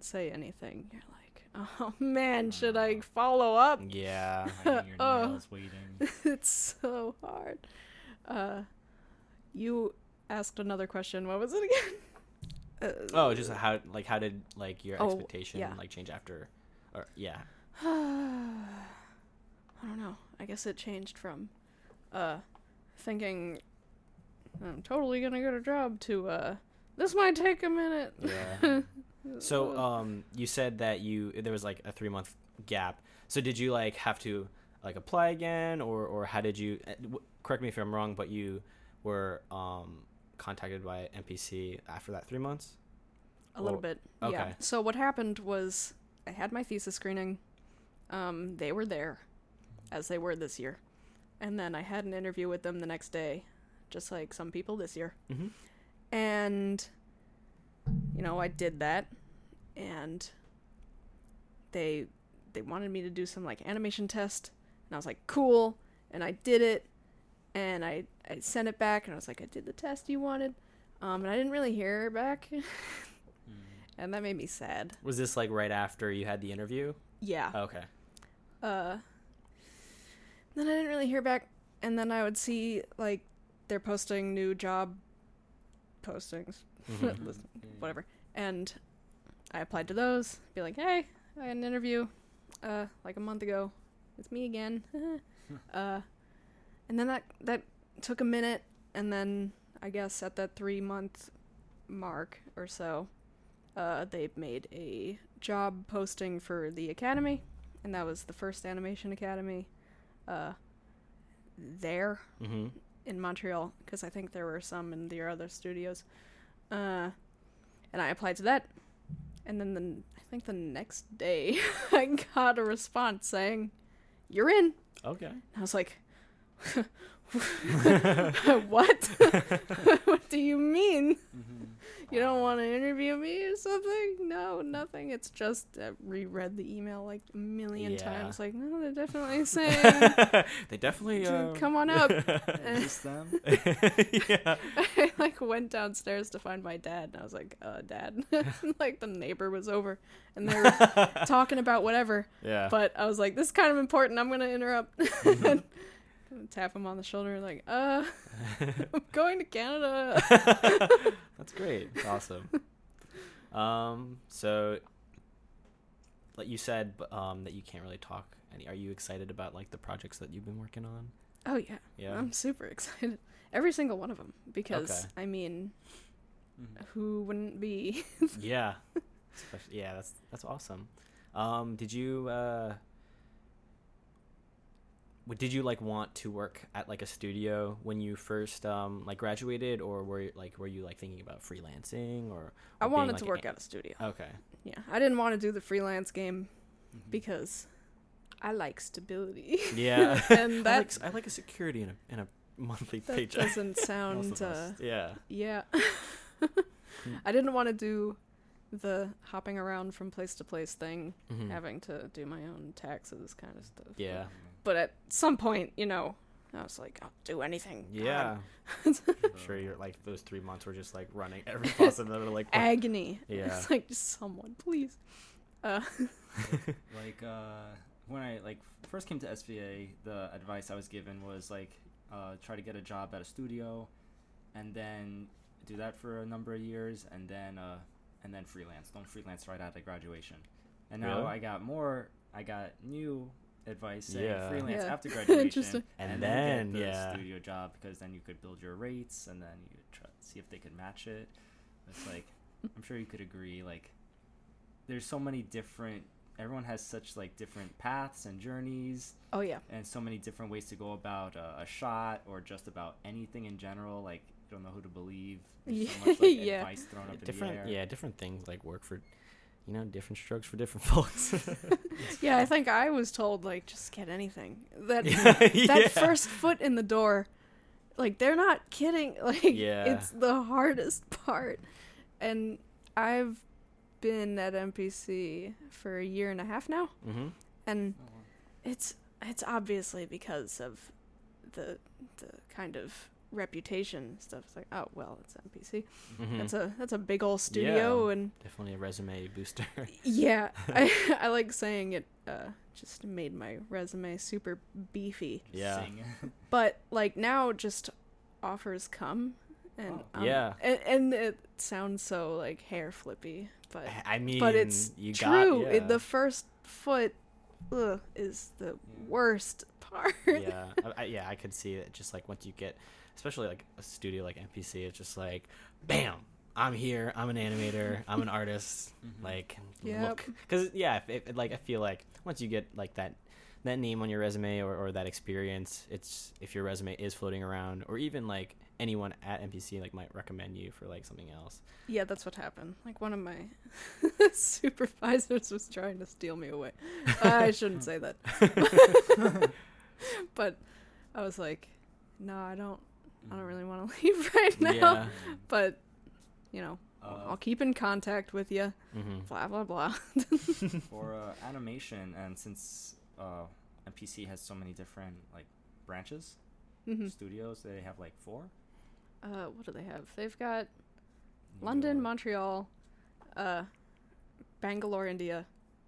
[0.02, 3.82] say anything, you're like, oh man, should I follow up?
[3.88, 4.48] yeah.
[5.00, 5.26] Oh.
[5.30, 5.70] nails, waiting.
[6.24, 7.58] it's so hard.
[8.28, 8.62] Uh,
[9.56, 9.96] you
[10.30, 11.28] asked another question.
[11.28, 11.94] What was it again?
[12.82, 15.74] Uh, Oh, just how like how did like your Oh, expectation yeah.
[15.78, 16.50] like change after,
[16.94, 17.38] or yeah.
[17.84, 17.88] I
[19.84, 20.16] don't know.
[20.40, 21.50] I guess it changed from
[22.14, 22.38] uh
[22.98, 23.60] thinking
[24.64, 26.56] I'm totally gonna get a job to uh
[26.98, 28.14] this might take a minute.
[28.24, 28.82] Yeah.
[29.40, 32.36] So, um, you said that you there was like a three month
[32.68, 33.02] gap.
[33.28, 34.48] So did you like have to
[34.84, 36.80] like apply again, or or how did you?
[36.88, 36.92] uh,
[37.42, 38.62] Correct me if I'm wrong, but you
[39.02, 40.04] were um
[40.38, 42.76] contacted by MPC after that three months.
[43.58, 44.02] a little Or- bit.
[44.22, 44.28] Yeah.
[44.28, 44.56] okay.
[44.60, 45.94] So what happened was
[46.28, 47.38] I had my thesis screening.
[48.10, 49.20] Um, they were there,
[49.92, 50.78] as they were this year,
[51.40, 53.44] and then I had an interview with them the next day,
[53.90, 55.14] just like some people this year.
[55.32, 55.48] Mm-hmm.
[56.12, 56.88] and
[58.16, 59.08] you know i did that
[59.76, 60.30] and
[61.72, 62.06] they
[62.54, 64.52] they wanted me to do some like animation test
[64.88, 65.78] and i was like cool
[66.12, 66.86] and i did it
[67.56, 70.20] and i i sent it back and i was like i did the test you
[70.20, 70.54] wanted
[71.02, 72.48] um and i didn't really hear back
[73.98, 76.94] and that made me sad Was this like right after you had the interview?
[77.22, 77.82] yeah Okay.
[78.62, 78.98] uh
[80.56, 81.48] then i didn't really hear back
[81.82, 83.22] and then i would see like
[83.68, 84.96] they're posting new job
[86.04, 86.58] postings
[87.02, 87.34] Mhm.
[87.80, 88.06] Whatever.
[88.36, 88.72] And
[89.52, 90.38] I applied to those.
[90.54, 91.08] Be like, hey,
[91.42, 92.08] I had an interview,
[92.62, 93.72] uh, like a month ago.
[94.20, 94.84] It's me again.
[95.74, 96.02] uh,
[96.90, 97.62] and then that that
[98.02, 101.30] took a minute, and then I guess at that three month
[101.88, 103.08] mark or so,
[103.78, 107.42] uh, they made a job posting for the academy,
[107.84, 109.68] and that was the first animation academy,
[110.28, 110.54] uh,
[111.58, 112.68] there Mm-hmm.
[113.06, 116.04] in Montreal because I think there were some in the other studios.
[116.72, 117.12] Uh,
[117.94, 118.66] and I applied to that,
[119.46, 119.82] and then the,
[120.18, 121.60] I think the next day
[121.92, 123.72] I got a response saying,
[124.30, 124.74] "You're in."
[125.06, 125.28] Okay.
[125.28, 126.00] And I was like,
[128.70, 129.10] "What?
[130.06, 131.18] what do you mean?
[132.12, 135.10] You don't want to interview me or something?" No, nothing.
[135.10, 137.98] It's just I reread the email like a million Yeah.
[138.22, 138.40] times.
[138.40, 139.82] Like, no, they're definitely saying,
[140.70, 142.10] they definitely uh, "Come on up."
[142.76, 143.28] Just them?
[144.30, 144.56] yeah.
[144.78, 148.24] I like went downstairs to find my dad, and I was like, "Uh, dad,"
[148.80, 150.00] like the neighbor was over,
[150.36, 150.72] and they were
[151.26, 152.28] talking about whatever.
[152.44, 152.70] Yeah.
[152.72, 154.20] But I was like, "This is kind of important.
[154.20, 154.94] I'm gonna interrupt."
[156.26, 156.40] Mm-hmm.
[156.42, 158.04] and tap him on the shoulder, like, "Uh,
[158.62, 160.22] I'm going to Canada."
[161.38, 161.94] That's great.
[161.94, 162.50] That's awesome.
[163.54, 164.80] um, so,
[166.38, 168.36] like you said, um, that you can't really talk.
[168.54, 168.68] Any?
[168.68, 171.10] Are you excited about like the projects that you've been working on?
[171.48, 172.18] oh yeah, Yeah.
[172.18, 173.20] I'm super excited.
[173.54, 175.08] Every single one of them, because Okay.
[175.18, 175.72] I mean,
[176.60, 176.86] Mhm.
[176.94, 178.04] who wouldn't be?
[178.40, 178.76] yeah.
[179.36, 179.94] Especially, yeah.
[179.94, 180.88] That's that's awesome.
[181.36, 182.80] Um, did you uh, w-
[185.38, 189.18] did you like want to work at like a studio when you first um like
[189.18, 192.54] graduated, or were you, like were you like thinking about freelancing or?
[192.82, 193.94] I or being, wanted like, to an work a- at a studio.
[194.02, 194.30] Okay.
[194.64, 196.48] Yeah, I didn't want to do the freelance game
[196.96, 197.12] Mhm.
[197.12, 197.68] because
[198.42, 199.60] I like stability.
[199.76, 200.22] Yeah.
[200.30, 203.08] and that's I like, I like a security in a in a monthly paycheck.
[203.08, 203.42] that paycheck.
[203.48, 205.10] doesn't sound uh, yeah.
[205.28, 205.64] yeah
[207.26, 208.16] i didn't want to do
[208.72, 211.50] the hopping around from place to place thing Mhm.
[211.50, 214.26] having to do my own taxes kind of stuff Yeah.
[214.66, 216.16] But at some point you know
[216.54, 218.38] i was like i'll do anything Yeah.
[218.86, 218.96] I'm
[219.46, 223.46] sure you're like those three months were just like running every possibility like agony Yeah.
[223.58, 224.98] it's like just someone please
[225.64, 225.82] uh
[226.96, 227.68] like uh
[228.08, 228.58] when i like
[228.90, 231.80] first came to sva the advice i was given was like
[232.12, 233.88] uh try to get a job at a studio
[234.56, 235.28] and then
[235.66, 237.78] do that for a number of years and then uh
[238.24, 240.38] and then freelance don't freelance right out of graduation
[240.92, 241.28] and now Really?
[241.28, 243.30] i got more i got new
[243.68, 244.50] advice saying Yeah.
[244.50, 244.94] freelance Yeah.
[244.94, 245.84] after graduation Interesting.
[246.00, 247.14] And then, then, get the yeah.
[247.14, 250.50] studio job because then you could build your rates and then you try see if
[250.50, 251.28] they could match it
[251.90, 252.26] it's like
[252.76, 253.92] i'm sure you could agree like
[254.88, 256.04] there's so many different
[256.40, 260.66] everyone has such like different paths and journeys oh yeah and so many different ways
[260.66, 264.62] to go about uh, a shot or just about anything in general like it don't
[264.64, 265.40] know who to believe.
[265.66, 266.54] There's so Yeah, much like, yeah.
[266.60, 267.66] advice thrown up in the different air.
[267.68, 269.02] yeah different things like work for
[269.68, 271.34] you know different strokes for different folks
[272.22, 274.62] Yeah, I think I was told like just get anything.
[274.78, 275.88] That Yeah, that yeah.
[275.88, 277.28] first foot in the door,
[277.98, 279.16] like they're not kidding.
[279.22, 279.86] Like Yeah.
[279.94, 281.60] it's the hardest part.
[282.22, 282.58] And
[282.96, 283.38] I've
[284.02, 287.28] been at MPC for a year and a half now, hmm
[287.68, 287.96] and
[288.64, 290.92] it's it's obviously because of
[291.54, 291.80] the
[292.18, 294.42] the kind of reputation stuff.
[294.46, 295.84] It's like, oh well, it's MPC.
[296.18, 298.14] hmm That's a that's a big old studio Yeah.
[298.14, 299.66] and definitely a resume booster
[300.04, 304.58] yeah, I I like saying it uh just made my resume super
[304.94, 305.44] beefy.
[305.54, 305.86] Yeah.
[306.50, 307.90] But like now just
[308.44, 309.34] offers come
[309.78, 310.20] and Oh.
[310.20, 310.54] um, Yeah.
[310.62, 315.64] and, and it sounds so like hair flippy, but i mean but it's you true.
[315.64, 317.14] got, It, the first foot
[317.72, 320.16] ugh, is the worst part.
[320.28, 322.76] yeah I, I, yeah i could see it just like once you get
[323.16, 325.48] especially like a studio like mpc it's just like
[325.88, 326.16] bam
[326.56, 329.24] i'm here i'm an animator i'm an artist Mhm.
[329.24, 330.02] like Yep.
[330.02, 333.14] look because yeah if, if, like i feel like once you get like that
[333.64, 337.42] that name on your resume or, or that experience it's if your resume is floating
[337.44, 341.62] around or even like anyone at mpc like might recommend you for like something else
[341.88, 342.74] Yeah, that's what happened.
[342.84, 343.36] Like one of my
[344.34, 346.72] supervisors was trying to steal me away.
[347.22, 348.16] I shouldn't say that.
[350.36, 350.58] but
[351.14, 351.68] I was like,
[352.20, 352.80] no, I don't
[353.32, 354.74] I don't really want to leave right now.
[354.74, 355.06] yeah
[355.48, 355.80] But
[356.52, 358.74] you know, Uh, I'll keep in contact with you.
[358.94, 359.94] hmm Blah blah blah.
[360.90, 363.46] for uh, animation, and since uh,
[363.88, 365.46] MPC has so many different like
[365.86, 366.38] branches,
[366.88, 367.10] Mhm.
[367.12, 368.50] studios, they have like four.
[369.24, 370.06] Uh, what do they have?
[370.16, 370.68] They've got
[371.60, 372.04] New London, York.
[372.04, 372.70] Montreal,
[373.38, 373.64] uh,
[374.62, 375.46] Bangalore, India,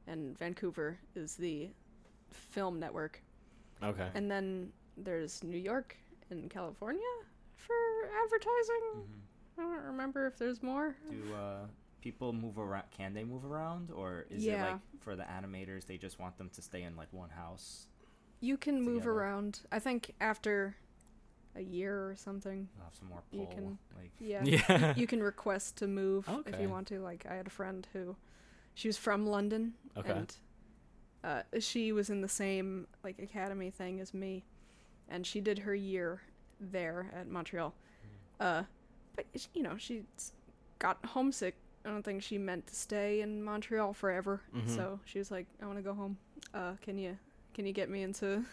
[0.07, 1.69] and Vancouver is the
[2.29, 3.21] film network.
[3.83, 5.95] okay And then there's New York
[6.29, 7.16] and California for
[8.23, 8.83] advertising.
[8.95, 9.59] Mhm.
[9.59, 10.95] I don't remember if there's more.
[11.09, 11.67] Do uh,
[12.01, 12.85] people move around?
[12.91, 16.49] Can they move around, or is it like for the animators they just want them
[16.51, 17.87] to stay in like one house?
[18.39, 19.61] You can move around.
[19.71, 20.75] I think after
[21.55, 22.69] a year or something.
[22.75, 23.47] They'll have some more You pull.
[23.55, 24.43] can- like Yeah.
[24.45, 26.99] yeah You can request to move if you want to.
[26.99, 28.15] Like I had a friend who
[28.75, 30.35] she was from London okay and
[31.23, 34.45] uh, she was in the same like academy thing as me
[35.09, 36.21] and she did her year
[36.59, 37.73] there at Montreal.
[38.39, 38.63] Uh
[39.15, 40.03] but you know, she's
[40.79, 41.55] got homesick.
[41.85, 44.41] I don't think she meant to stay in Montreal forever.
[44.55, 44.69] Mhm.
[44.75, 46.17] So she was like, I want to go home.
[46.53, 47.17] Uh can you
[47.53, 48.43] can you get me into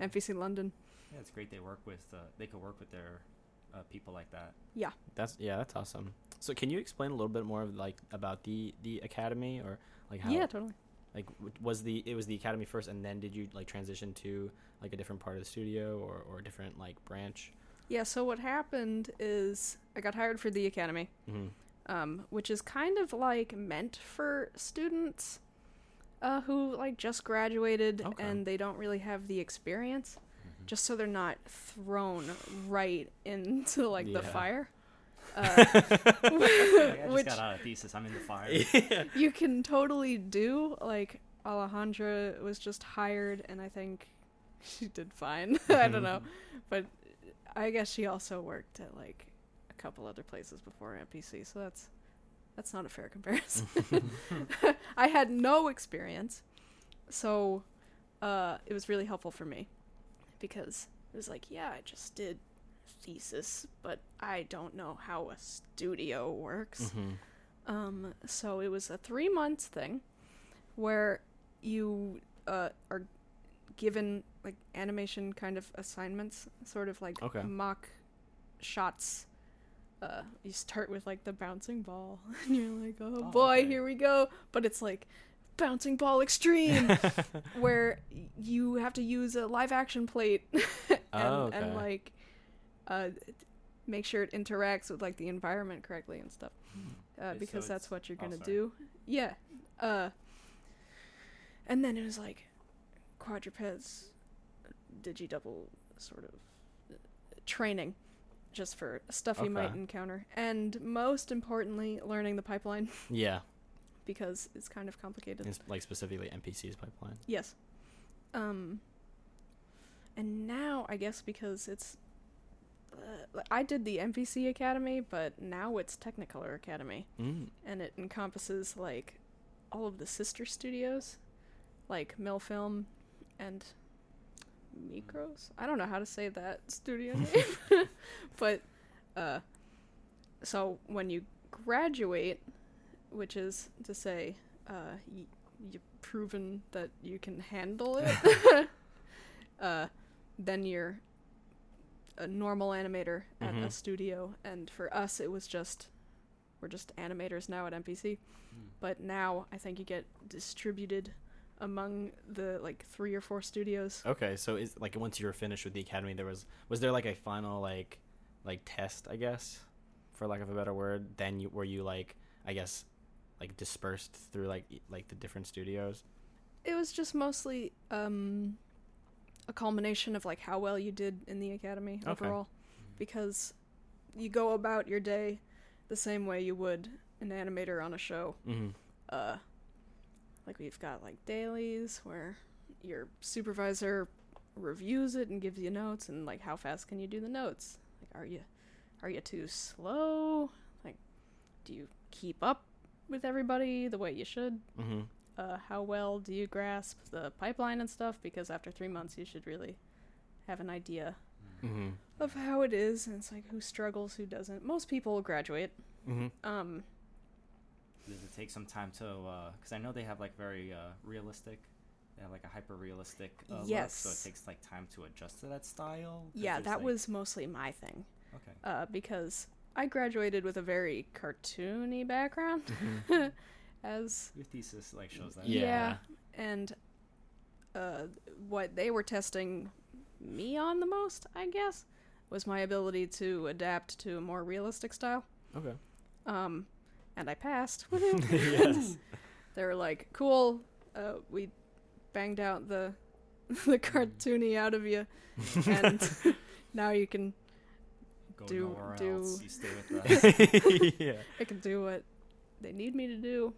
[0.00, 0.06] yeah.
[0.08, 0.72] MPC London?
[1.12, 2.00] Yeah, it's great they work with.
[2.12, 3.20] Uh, they could work with their
[3.74, 4.52] uh, people like that.
[4.74, 4.90] Yeah.
[5.14, 6.14] That's yeah, that's awesome.
[6.40, 9.78] So can you explain a little bit more of like about the the academy or
[10.10, 10.72] like how Yeah, totally.
[11.14, 11.26] like
[11.60, 14.50] was the it was the academy first and then did you like transition to
[14.82, 17.52] like a different part of the studio or or a different like branch?
[17.92, 21.08] Yeah, so what happened is I got hired for the academy.
[21.28, 21.48] hmm
[21.86, 25.40] um, which is kind of like meant for students
[26.22, 28.22] uh, who like just graduated Okay.
[28.22, 30.66] and they don't really have the experience, Mhm.
[30.66, 32.24] just so they're not thrown
[32.68, 34.68] right into like the fire.
[35.34, 35.64] Uh, I
[36.30, 37.94] just which got out of thesis.
[37.94, 38.50] I'm in the fire.
[38.50, 39.04] yeah.
[39.14, 40.76] you can totally do.
[40.80, 44.08] Like Alejandra was just hired, and I think
[44.62, 45.58] she did fine.
[45.68, 46.20] I don't know,
[46.70, 46.84] but
[47.54, 49.26] I guess she also worked at like
[49.70, 51.88] a couple other places before MPC, so that's
[52.56, 53.66] that's not a fair comparison.
[54.96, 56.42] I had no experience,
[57.08, 57.62] so
[58.20, 59.68] uh, it was really helpful for me
[60.38, 62.38] because it was like, yeah, I just did
[63.02, 66.90] thesis, but I don't know how a studio works.
[66.90, 67.12] hmm
[67.66, 70.00] Um, so it was a three months thing
[70.76, 71.20] where
[71.62, 73.02] you uh, are
[73.76, 77.42] given like animation kind of assignments, sort of like Okay.
[77.42, 77.88] mock
[78.60, 79.26] shots.
[80.00, 83.66] Uh, you start with like the bouncing ball, and you're like, oh, Oh, boy, okay.
[83.68, 84.28] here we go.
[84.50, 85.06] But it's like
[85.56, 86.88] bouncing ball extreme,
[87.54, 88.00] where
[88.40, 90.42] you have to use a live action plate
[90.90, 92.10] and, Oh, and like
[92.88, 93.10] uh,
[93.86, 96.50] make sure it interacts with like the environment correctly and stuff
[97.20, 98.46] uh, Okay, because so that's what you're oh, gonna sorry.
[98.46, 98.72] do.
[99.06, 99.34] Yeah.
[99.78, 100.10] Uh,
[101.66, 102.46] and then it was like
[103.20, 104.06] quadrupeds,
[105.02, 106.30] digi double sort of
[106.90, 106.94] uh,
[107.46, 107.94] training,
[108.52, 113.40] just for stuff you might encounter, and most importantly, learning the pipeline yeah,
[114.06, 115.46] because it's kind of complicated.
[115.46, 117.16] it's like specifically MPC's pipeline.
[117.26, 117.54] Yes.
[118.34, 118.80] Um.
[120.16, 121.96] And now I guess because it's,
[122.94, 127.46] uh, I did the MPC Academy, but now it's Technicolor Academy, Mm.
[127.64, 129.14] and it encompasses like
[129.70, 131.16] all of the sister studios,
[131.88, 132.86] like Mill Film
[133.38, 133.64] and
[134.90, 135.50] Mikros.
[135.58, 137.14] I don't know how to say that studio
[137.70, 137.86] name,
[138.38, 138.60] but
[139.16, 139.40] Uh,
[140.42, 142.40] so when you graduate,
[143.10, 144.34] which is to say,
[144.68, 145.26] uh, y-
[145.70, 148.68] you've proven that you can handle it,
[149.60, 149.86] uh,
[150.38, 150.98] then you're
[152.16, 153.72] a normal animator at a Mhm.
[153.72, 154.34] studio.
[154.44, 155.88] And for us, it was just
[156.60, 158.18] we're just animators now at MPC,
[158.54, 158.68] Mm.
[158.80, 161.12] But now I think you get distributed
[161.62, 164.02] among the like three or four studios.
[164.04, 166.92] Okay, so is like once you were finished with the academy, there was was there
[166.92, 167.98] like a final like
[168.44, 169.60] like test, I guess,
[170.12, 171.16] for lack of a better word?
[171.16, 172.84] Then you were you like I guess
[173.40, 176.04] like dispersed through like like the different studios.
[176.64, 178.58] It was just mostly um,
[179.48, 182.10] a culmination of like how well you did in the academy Okay.
[182.10, 182.46] overall,
[182.98, 183.54] because
[184.14, 185.40] you go about your day
[185.88, 186.88] the same way you would
[187.20, 188.34] an animator on a show.
[188.46, 188.68] Mm-hmm.
[189.08, 189.36] Uh,
[190.46, 192.36] like we've got like dailies where
[192.82, 194.08] your supervisor
[194.56, 197.78] reviews it and gives you notes, and like how fast can you do the notes?
[198.00, 198.40] Like, are you
[199.02, 200.50] are you too slow?
[200.84, 200.96] Like,
[201.64, 202.62] do you keep up
[203.08, 204.58] with everybody the way you should?
[204.80, 205.00] Mm-hmm.
[205.38, 208.18] uh, how well do you grasp the pipeline and stuff?
[208.22, 209.76] Because after three months, you should really
[210.48, 211.16] have an idea
[211.64, 211.90] Mm-hmm.
[212.18, 213.06] of how it is.
[213.06, 214.64] And it's like who struggles, who doesn't.
[214.64, 215.70] Most people graduate.
[216.10, 216.26] Mm-hmm.
[216.42, 216.82] Um,
[218.08, 219.04] Does it take some time to?
[219.56, 221.60] Because I know they have like very uh, realistic.
[222.16, 223.32] They have like a hyper realistic.
[223.50, 226.24] Uh, look, so it takes like time to adjust to that style.
[226.34, 228.04] yeah, that like- was mostly my thing.
[228.34, 228.52] okay.
[228.64, 232.62] Uh, because I graduated with a very cartoony background,
[233.08, 233.28] Mm-hmm.
[233.84, 235.48] as Your thesis like shows that.
[235.48, 235.96] Yeah.
[236.34, 236.72] and
[237.74, 238.02] uh,
[238.48, 239.70] what they were testing
[240.20, 241.86] me on the most, I guess,
[242.30, 245.24] was my ability to adapt to a more realistic style.
[245.56, 245.72] Okay.
[246.26, 246.66] Um,
[247.16, 247.86] and I passed.
[248.30, 248.96] yes.
[249.54, 250.60] they were like, "Cool,
[250.96, 251.48] uh, we
[252.12, 252.92] banged out the
[253.66, 255.06] the cartoony out of you,
[255.66, 256.00] and
[256.74, 257.32] now you can
[258.36, 259.42] Go do- do- else.
[259.42, 260.94] You stay with us.
[260.98, 261.12] yeah.
[261.40, 262.02] I can do what
[262.60, 263.52] they need me to do."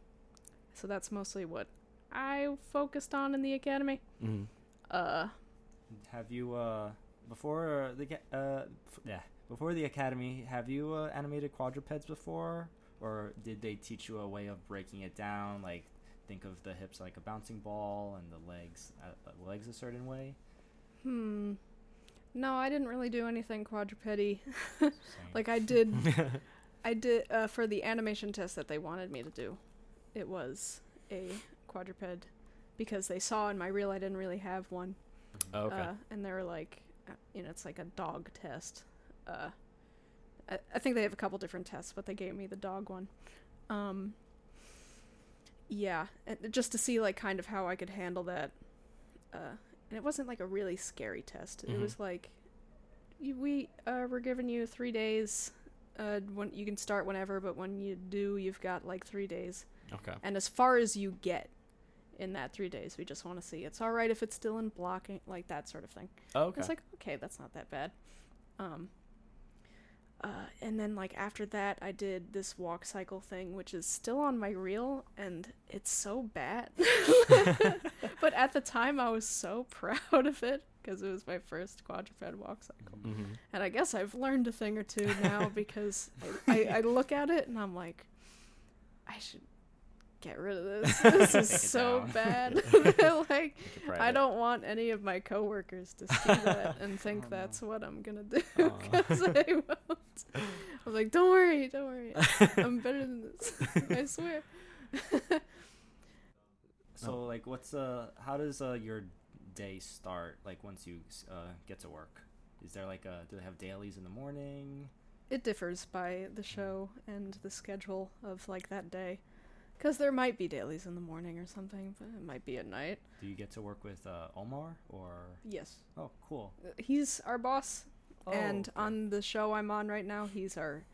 [0.75, 1.69] So that's mostly what
[2.13, 4.01] I focused on in the academy.
[4.23, 4.45] Mm-hmm.
[4.91, 5.29] Uh,
[6.11, 6.91] have you uh
[7.29, 8.63] before the uh
[8.93, 12.69] f- yeah before the academy have you uh, animated quadrupeds before
[13.01, 15.85] or did they teach you a way of breaking it down like
[16.27, 19.73] think of the hips like a bouncing ball and the legs uh, uh, legs a
[19.73, 20.35] certain way
[21.03, 21.53] hmm.
[22.35, 24.41] No, I didn't really do anything quadrupedy.
[25.35, 25.93] Like I did
[26.85, 29.57] I did uh, for the animation test that they wanted me to do.
[30.15, 30.81] It was
[31.11, 31.29] a
[31.67, 32.29] quadruped
[32.77, 34.95] because they saw in my reel I didn't really have one.
[35.53, 35.81] Oh, okay.
[35.81, 38.85] Uh, and they were like, uh, you know, it's like a dog test.
[39.27, 39.49] Uh,
[40.51, 42.91] I, I think they have a couple different tests, but they gave me the dog
[42.91, 43.09] one.
[43.71, 44.15] Um,
[45.69, 48.51] yeah, and just to see like kind of how I could handle that.
[49.33, 49.57] Uh,
[49.91, 51.65] and it wasn't like a really scary test.
[51.65, 51.81] It Mhm.
[51.81, 52.31] was like,
[53.21, 55.53] we uh, we're giving you three days.
[55.97, 59.65] Uh, when you can start whenever, but when you do, you've got like three days.
[59.93, 60.15] okay.
[60.25, 61.49] And as far as you get
[62.19, 64.59] in that three days, we just want to see it's all right if it's still
[64.59, 66.09] in blocking, like that sort of thing.
[66.35, 66.61] Oh, okay.
[66.61, 67.93] It's like, okay, that's not that bad.
[68.59, 68.89] Um,
[70.25, 74.19] uh, and then like after that, I did this walk cycle thing, which is still
[74.19, 76.71] on my reel, and it's so bad.
[78.23, 81.85] but at the time, I was so proud of it because it was my first
[81.85, 82.99] quadruped walk cycle.
[83.07, 83.33] mm-hmm.
[83.53, 86.11] And I guess I've learned a thing or two now because
[86.49, 88.07] I, I, I look at it and I'm like,
[89.07, 89.43] I should
[90.25, 91.01] get rid of this.
[91.03, 92.11] This is so down.
[92.13, 92.63] bad.
[93.31, 93.55] like,
[93.99, 97.37] I don't want any of my coworkers to see that and think Oh, no.
[97.37, 98.69] that's what I'm gonna do Aw.
[98.81, 100.25] because I won't.
[100.87, 102.15] I'm like, don't worry, don't worry.
[102.57, 103.53] I'm better than this.
[103.91, 104.43] I swear.
[106.95, 107.25] so Oh.
[107.27, 109.05] like what's uh how does uh your
[109.55, 112.23] day start like once you uh get to work
[112.65, 114.89] is there like a do they have dailies in the morning
[115.31, 119.21] It differs by the show and the schedule of like that day.
[119.79, 122.67] Because there might be dailies in the morning or something, but it might be at
[122.67, 122.99] night.
[123.21, 125.11] do you get to work with uh omar or
[125.45, 125.77] Yes.
[125.99, 127.85] oh cool Uh, He's our boss,
[128.33, 128.87] and Oh, okay.
[128.87, 130.85] on the show I'm on right now, he's our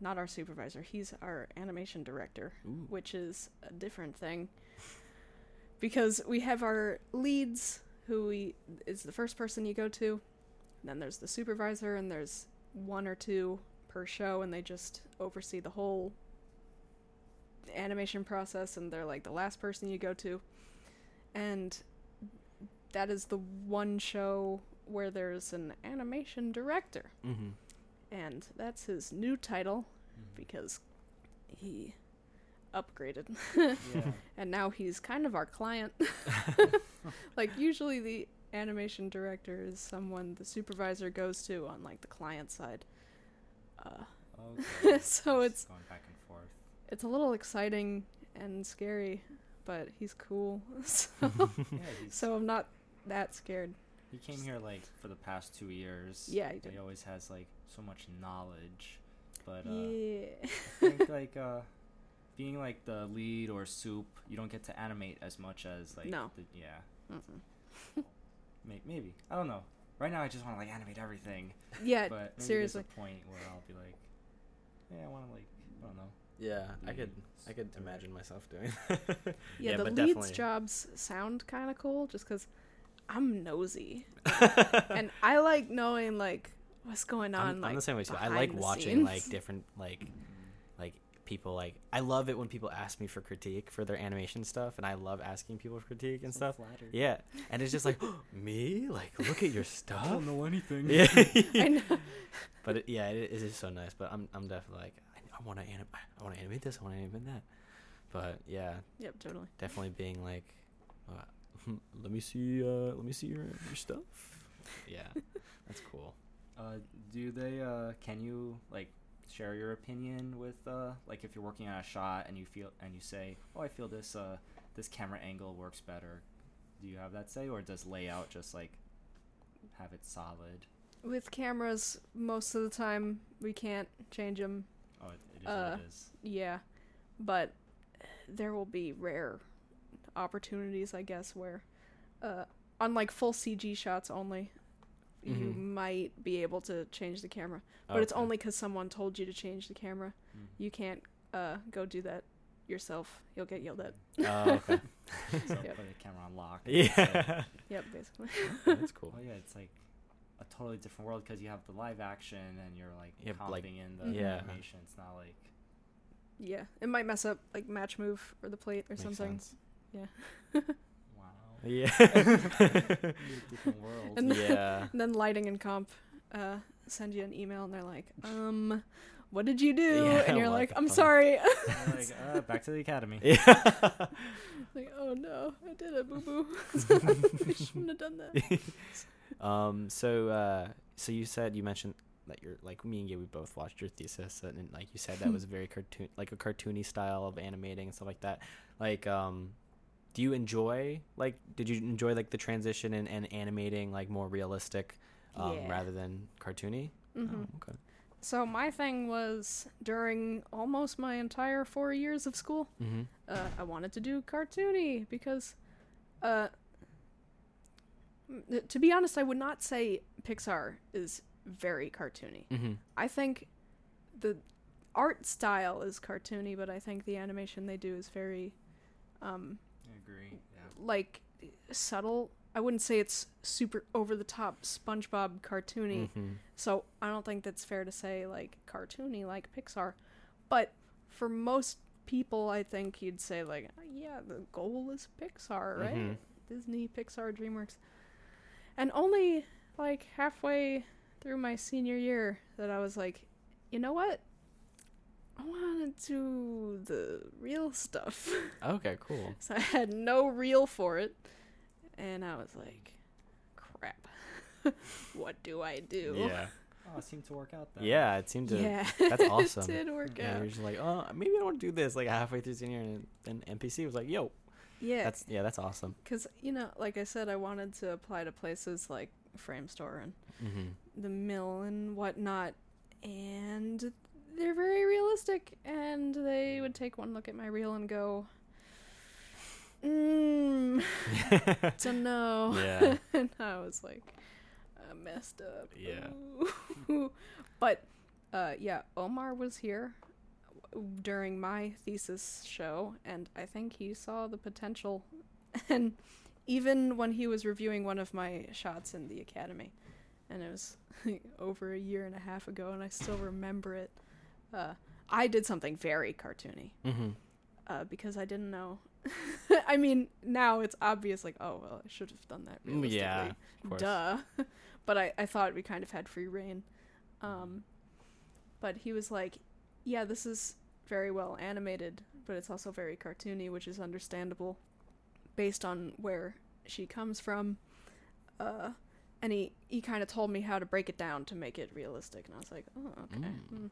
[0.00, 0.82] not our supervisor.
[0.82, 2.86] He's our animation director, Ooh.
[2.88, 4.48] which is a different thing.
[5.78, 8.54] Because we have our leads, who we
[8.86, 10.20] is the first person you go to.
[10.82, 15.60] Then there's the supervisor, and there's one or two per show, and they just oversee
[15.60, 16.12] the whole
[17.74, 20.40] animation process, and they're like the last person you go to.
[21.34, 21.76] And
[22.92, 27.50] that is the one show where there's an animation director Mm-hmm.
[28.10, 29.86] and that's his new title
[30.18, 30.36] Mhm.
[30.36, 30.80] because
[31.46, 31.94] he
[32.74, 35.92] upgraded yeah and now he's kind of our client
[37.36, 42.50] like usually the animation director is someone the supervisor goes to on like the client
[42.50, 42.84] side
[43.84, 43.88] Uh,
[44.84, 44.98] Okay.
[45.00, 46.50] so it's going back and forth.
[46.92, 48.04] It's a little exciting
[48.36, 49.22] and scary,
[49.64, 50.60] but he's cool.
[50.84, 52.66] So, Yeah, he's, so I'm not
[53.06, 53.72] that scared.
[54.12, 56.28] he came here like for the past two years.
[56.30, 56.72] Yeah, he did.
[56.72, 59.00] He always has like so much knowledge,
[59.46, 60.26] but uh, yeah.
[60.44, 60.46] I
[60.90, 61.60] think like uh,
[62.36, 66.06] being like the lead or soup, you don't get to animate as much as like
[66.06, 66.30] No.
[66.36, 67.16] the, yeah,
[68.86, 69.62] maybe I don't know.
[69.98, 72.82] Right now, I just want to like animate everything, Yeah, but seriously.
[72.82, 73.94] there's a point where I'll be like,
[74.90, 75.46] yeah, I want to like
[75.82, 76.10] I don't know.
[76.42, 77.10] Yeah, I could
[77.48, 78.72] I could imagine myself doing.
[78.88, 79.36] that.
[79.60, 80.32] Yeah, the but leads definitely.
[80.32, 82.48] jobs sound kind of cool just because
[83.08, 84.06] I'm nosy
[84.90, 86.50] and I like knowing like
[86.82, 87.46] what's going on.
[87.46, 88.16] I'm, like I'm the same way too.
[88.18, 90.04] I like the watching like different like
[90.80, 94.42] like people like I love it when people ask me for critique for their animation
[94.42, 96.56] stuff and I love asking people for critique and stuff.
[96.90, 97.18] Yeah.
[97.50, 98.00] And it's just like
[98.32, 98.88] me?
[98.88, 100.04] Like look at your stuff.
[100.04, 100.90] I don't know anything.
[100.90, 101.06] Yeah.
[101.54, 101.98] I know.
[102.64, 104.96] but it, yeah, it, it is so nice, but I'm I'm definitely like
[105.42, 105.86] I, I want to anim-
[106.20, 107.42] I want to animate this, I want to animate that.
[108.12, 109.46] But yeah, Yep, totally.
[109.58, 110.44] definitely being like
[111.10, 111.72] uh,
[112.02, 113.98] let me see uh let me see your your stuff.
[114.88, 115.06] Yeah.
[115.66, 116.14] That's cool.
[116.58, 116.74] Uh,
[117.12, 117.60] do they?
[117.60, 118.88] Uh, can you like
[119.30, 122.70] share your opinion with uh, like if you're working on a shot and you feel
[122.82, 124.36] and you say, oh, I feel this uh
[124.74, 126.22] this camera angle works better.
[126.80, 128.72] Do you have that say, or does layout just like
[129.78, 130.66] have it solid?
[131.02, 134.64] With cameras, most of the time we can't change them.
[135.46, 136.10] Oh, it, it is Uh, what it is.
[136.22, 136.58] Yeah,
[137.20, 137.52] but
[138.28, 139.40] there will be rare
[140.16, 141.62] opportunities, I guess, where,
[142.22, 142.44] uh,
[142.80, 144.50] on like full CG shots only,
[145.22, 145.56] you Mhm.
[145.74, 147.62] might be able to change the camera.
[147.88, 150.14] But it's only because someone told you to change the camera.
[150.36, 150.46] Mm.
[150.58, 151.02] You can't
[151.34, 152.24] uh, go do that
[152.68, 153.22] yourself.
[153.36, 153.94] You'll get yelled at.
[154.18, 154.80] Oh, okay.
[155.46, 155.76] so Yep.
[155.76, 156.60] put the camera on lock.
[156.66, 157.44] yeah.
[157.68, 158.28] Yep, basically.
[158.66, 159.14] That's cool.
[159.18, 159.70] Oh yeah, it's like
[160.42, 163.50] a totally different world because you have the live action and you're like Yeah, comping
[163.50, 164.36] like- in the Yeah.
[164.36, 164.80] animation.
[164.84, 165.36] It's not like
[166.38, 169.38] Yeah, it might mess up like match move or the plate or Makes something.
[169.38, 169.54] sense.
[169.94, 170.62] wow.
[171.64, 171.86] Yeah.
[173.50, 174.12] different world.
[174.18, 174.86] And then, yeah.
[174.92, 175.88] and then lighting and comp
[176.32, 178.82] uh, send you an email and they're like, um,
[179.30, 180.04] what did you do?
[180.06, 181.30] Yeah, and you're like, I'm fuck?" sorry.
[181.32, 183.20] You're like uh, back to the academy.
[183.22, 183.36] Yeah.
[184.74, 186.46] like, oh no, I did it, boo boo.
[186.74, 188.60] I shouldn't have done that.
[189.42, 189.88] Um.
[189.88, 191.94] So, uh, so you said you mentioned
[192.28, 193.18] that you're like me and you.
[193.18, 196.32] We both watched your thesis, and, and like you said, that was very cartoon, like
[196.32, 198.40] a cartoony style of animating and stuff like that.
[198.78, 199.50] Like, um,
[200.14, 201.34] do you enjoy like?
[201.56, 204.98] Did you enjoy like the transition and, and animating like more realistic,
[205.36, 205.68] um, Yeah.
[205.70, 206.90] rather than cartoony?
[207.14, 207.76] hmm Oh, okay.
[208.20, 213.02] So my thing was during almost my entire four years of school, Mm-hmm.
[213.28, 215.56] uh, I wanted to do cartoony because,
[216.22, 216.48] uh,
[218.68, 222.46] to be honest, I would not say Pixar is very cartoony.
[222.50, 222.72] Mm-hmm.
[222.96, 223.46] I think
[224.18, 224.36] the
[224.94, 228.52] art style is cartoony, but I think the animation they do is very,
[229.20, 229.58] um,
[229.90, 230.38] I agree.
[230.54, 230.84] Yeah.
[230.86, 231.20] like
[231.70, 232.30] subtle.
[232.54, 236.10] I wouldn't say it's super over the top SpongeBob cartoony.
[236.10, 236.32] Mm-hmm.
[236.54, 239.94] So I don't think that's fair to say like cartoony like Pixar.
[240.50, 240.72] But
[241.08, 245.94] for most people, I think you'd say like, yeah, the goal is Pixar, right?
[245.96, 246.16] Mhm.
[246.48, 247.76] Disney, Pixar, DreamWorks.
[248.76, 249.44] And only
[249.78, 250.84] like halfway
[251.20, 253.22] through my senior year that I was like,
[253.70, 254.20] you know what?
[255.38, 258.28] I want to do the real stuff.
[258.64, 258.96] Okay.
[259.00, 259.34] Cool.
[259.40, 261.16] so I had no reel for it.
[261.98, 262.94] And I was like,
[263.56, 264.06] crap.
[265.14, 266.14] what do I do?
[266.18, 266.46] Yeah.
[266.94, 267.84] Oh, it seemed to work out then.
[267.84, 268.18] Yeah.
[268.18, 268.56] It seemed to.
[268.60, 268.86] Yeah.
[268.98, 269.62] That's awesome.
[269.62, 270.38] it did work Yeah, out.
[270.38, 271.96] you're just like, oh, maybe I want to do this.
[271.96, 274.30] Like halfway through senior, and then MPC was like, yo,
[274.82, 275.04] Yeah.
[275.04, 275.94] that's yeah, that's awesome.
[276.02, 279.08] Because, you know, like I said, I wanted to apply to places like
[279.38, 280.12] Framestore and
[280.42, 281.00] Mm-hmm.
[281.02, 282.54] the mill and whatnot.
[283.04, 283.92] And
[284.36, 285.56] they're very realistic.
[285.64, 288.26] And they would take one look at my reel and go,
[289.84, 290.82] mm,
[291.82, 292.52] don't know.
[292.56, 292.96] yeah.
[293.12, 294.02] and I was like,
[294.78, 295.70] I messed up.
[295.78, 296.08] Yeah.
[297.60, 297.84] But
[298.32, 299.94] uh, yeah, Omar was here
[301.02, 305.04] during my thesis show, and I think he saw the potential.
[305.68, 305.92] And
[306.46, 309.70] even when he was reviewing one of my shots in the academy,
[310.30, 310.76] and it was
[311.38, 313.90] over a year and a half ago, and I still remember it.
[314.54, 314.74] Uh,
[315.10, 317.10] I did something very cartoony Mm-hmm.
[317.66, 318.78] uh, because I didn't know.
[319.68, 322.96] I mean, now it's obvious, like, oh, well, I should have done that Mm, realistically.
[322.96, 323.32] yeah,
[323.70, 323.76] of.
[323.78, 324.44] Duh.
[324.86, 326.62] but I, I thought we kind of had free reign.
[327.20, 327.64] Um,
[328.60, 329.36] but he was like,
[329.84, 330.54] yeah, this is
[330.92, 334.58] very well animated, but it's also very cartoony, which is understandable
[335.36, 336.34] based on where
[336.66, 337.56] she comes from.
[338.38, 338.68] Uh,
[339.22, 341.70] and he he kind of told me how to break it down to make it
[341.72, 343.20] realistic, and I was like, oh, okay.
[343.20, 343.54] Mm.
[343.54, 343.70] Mm.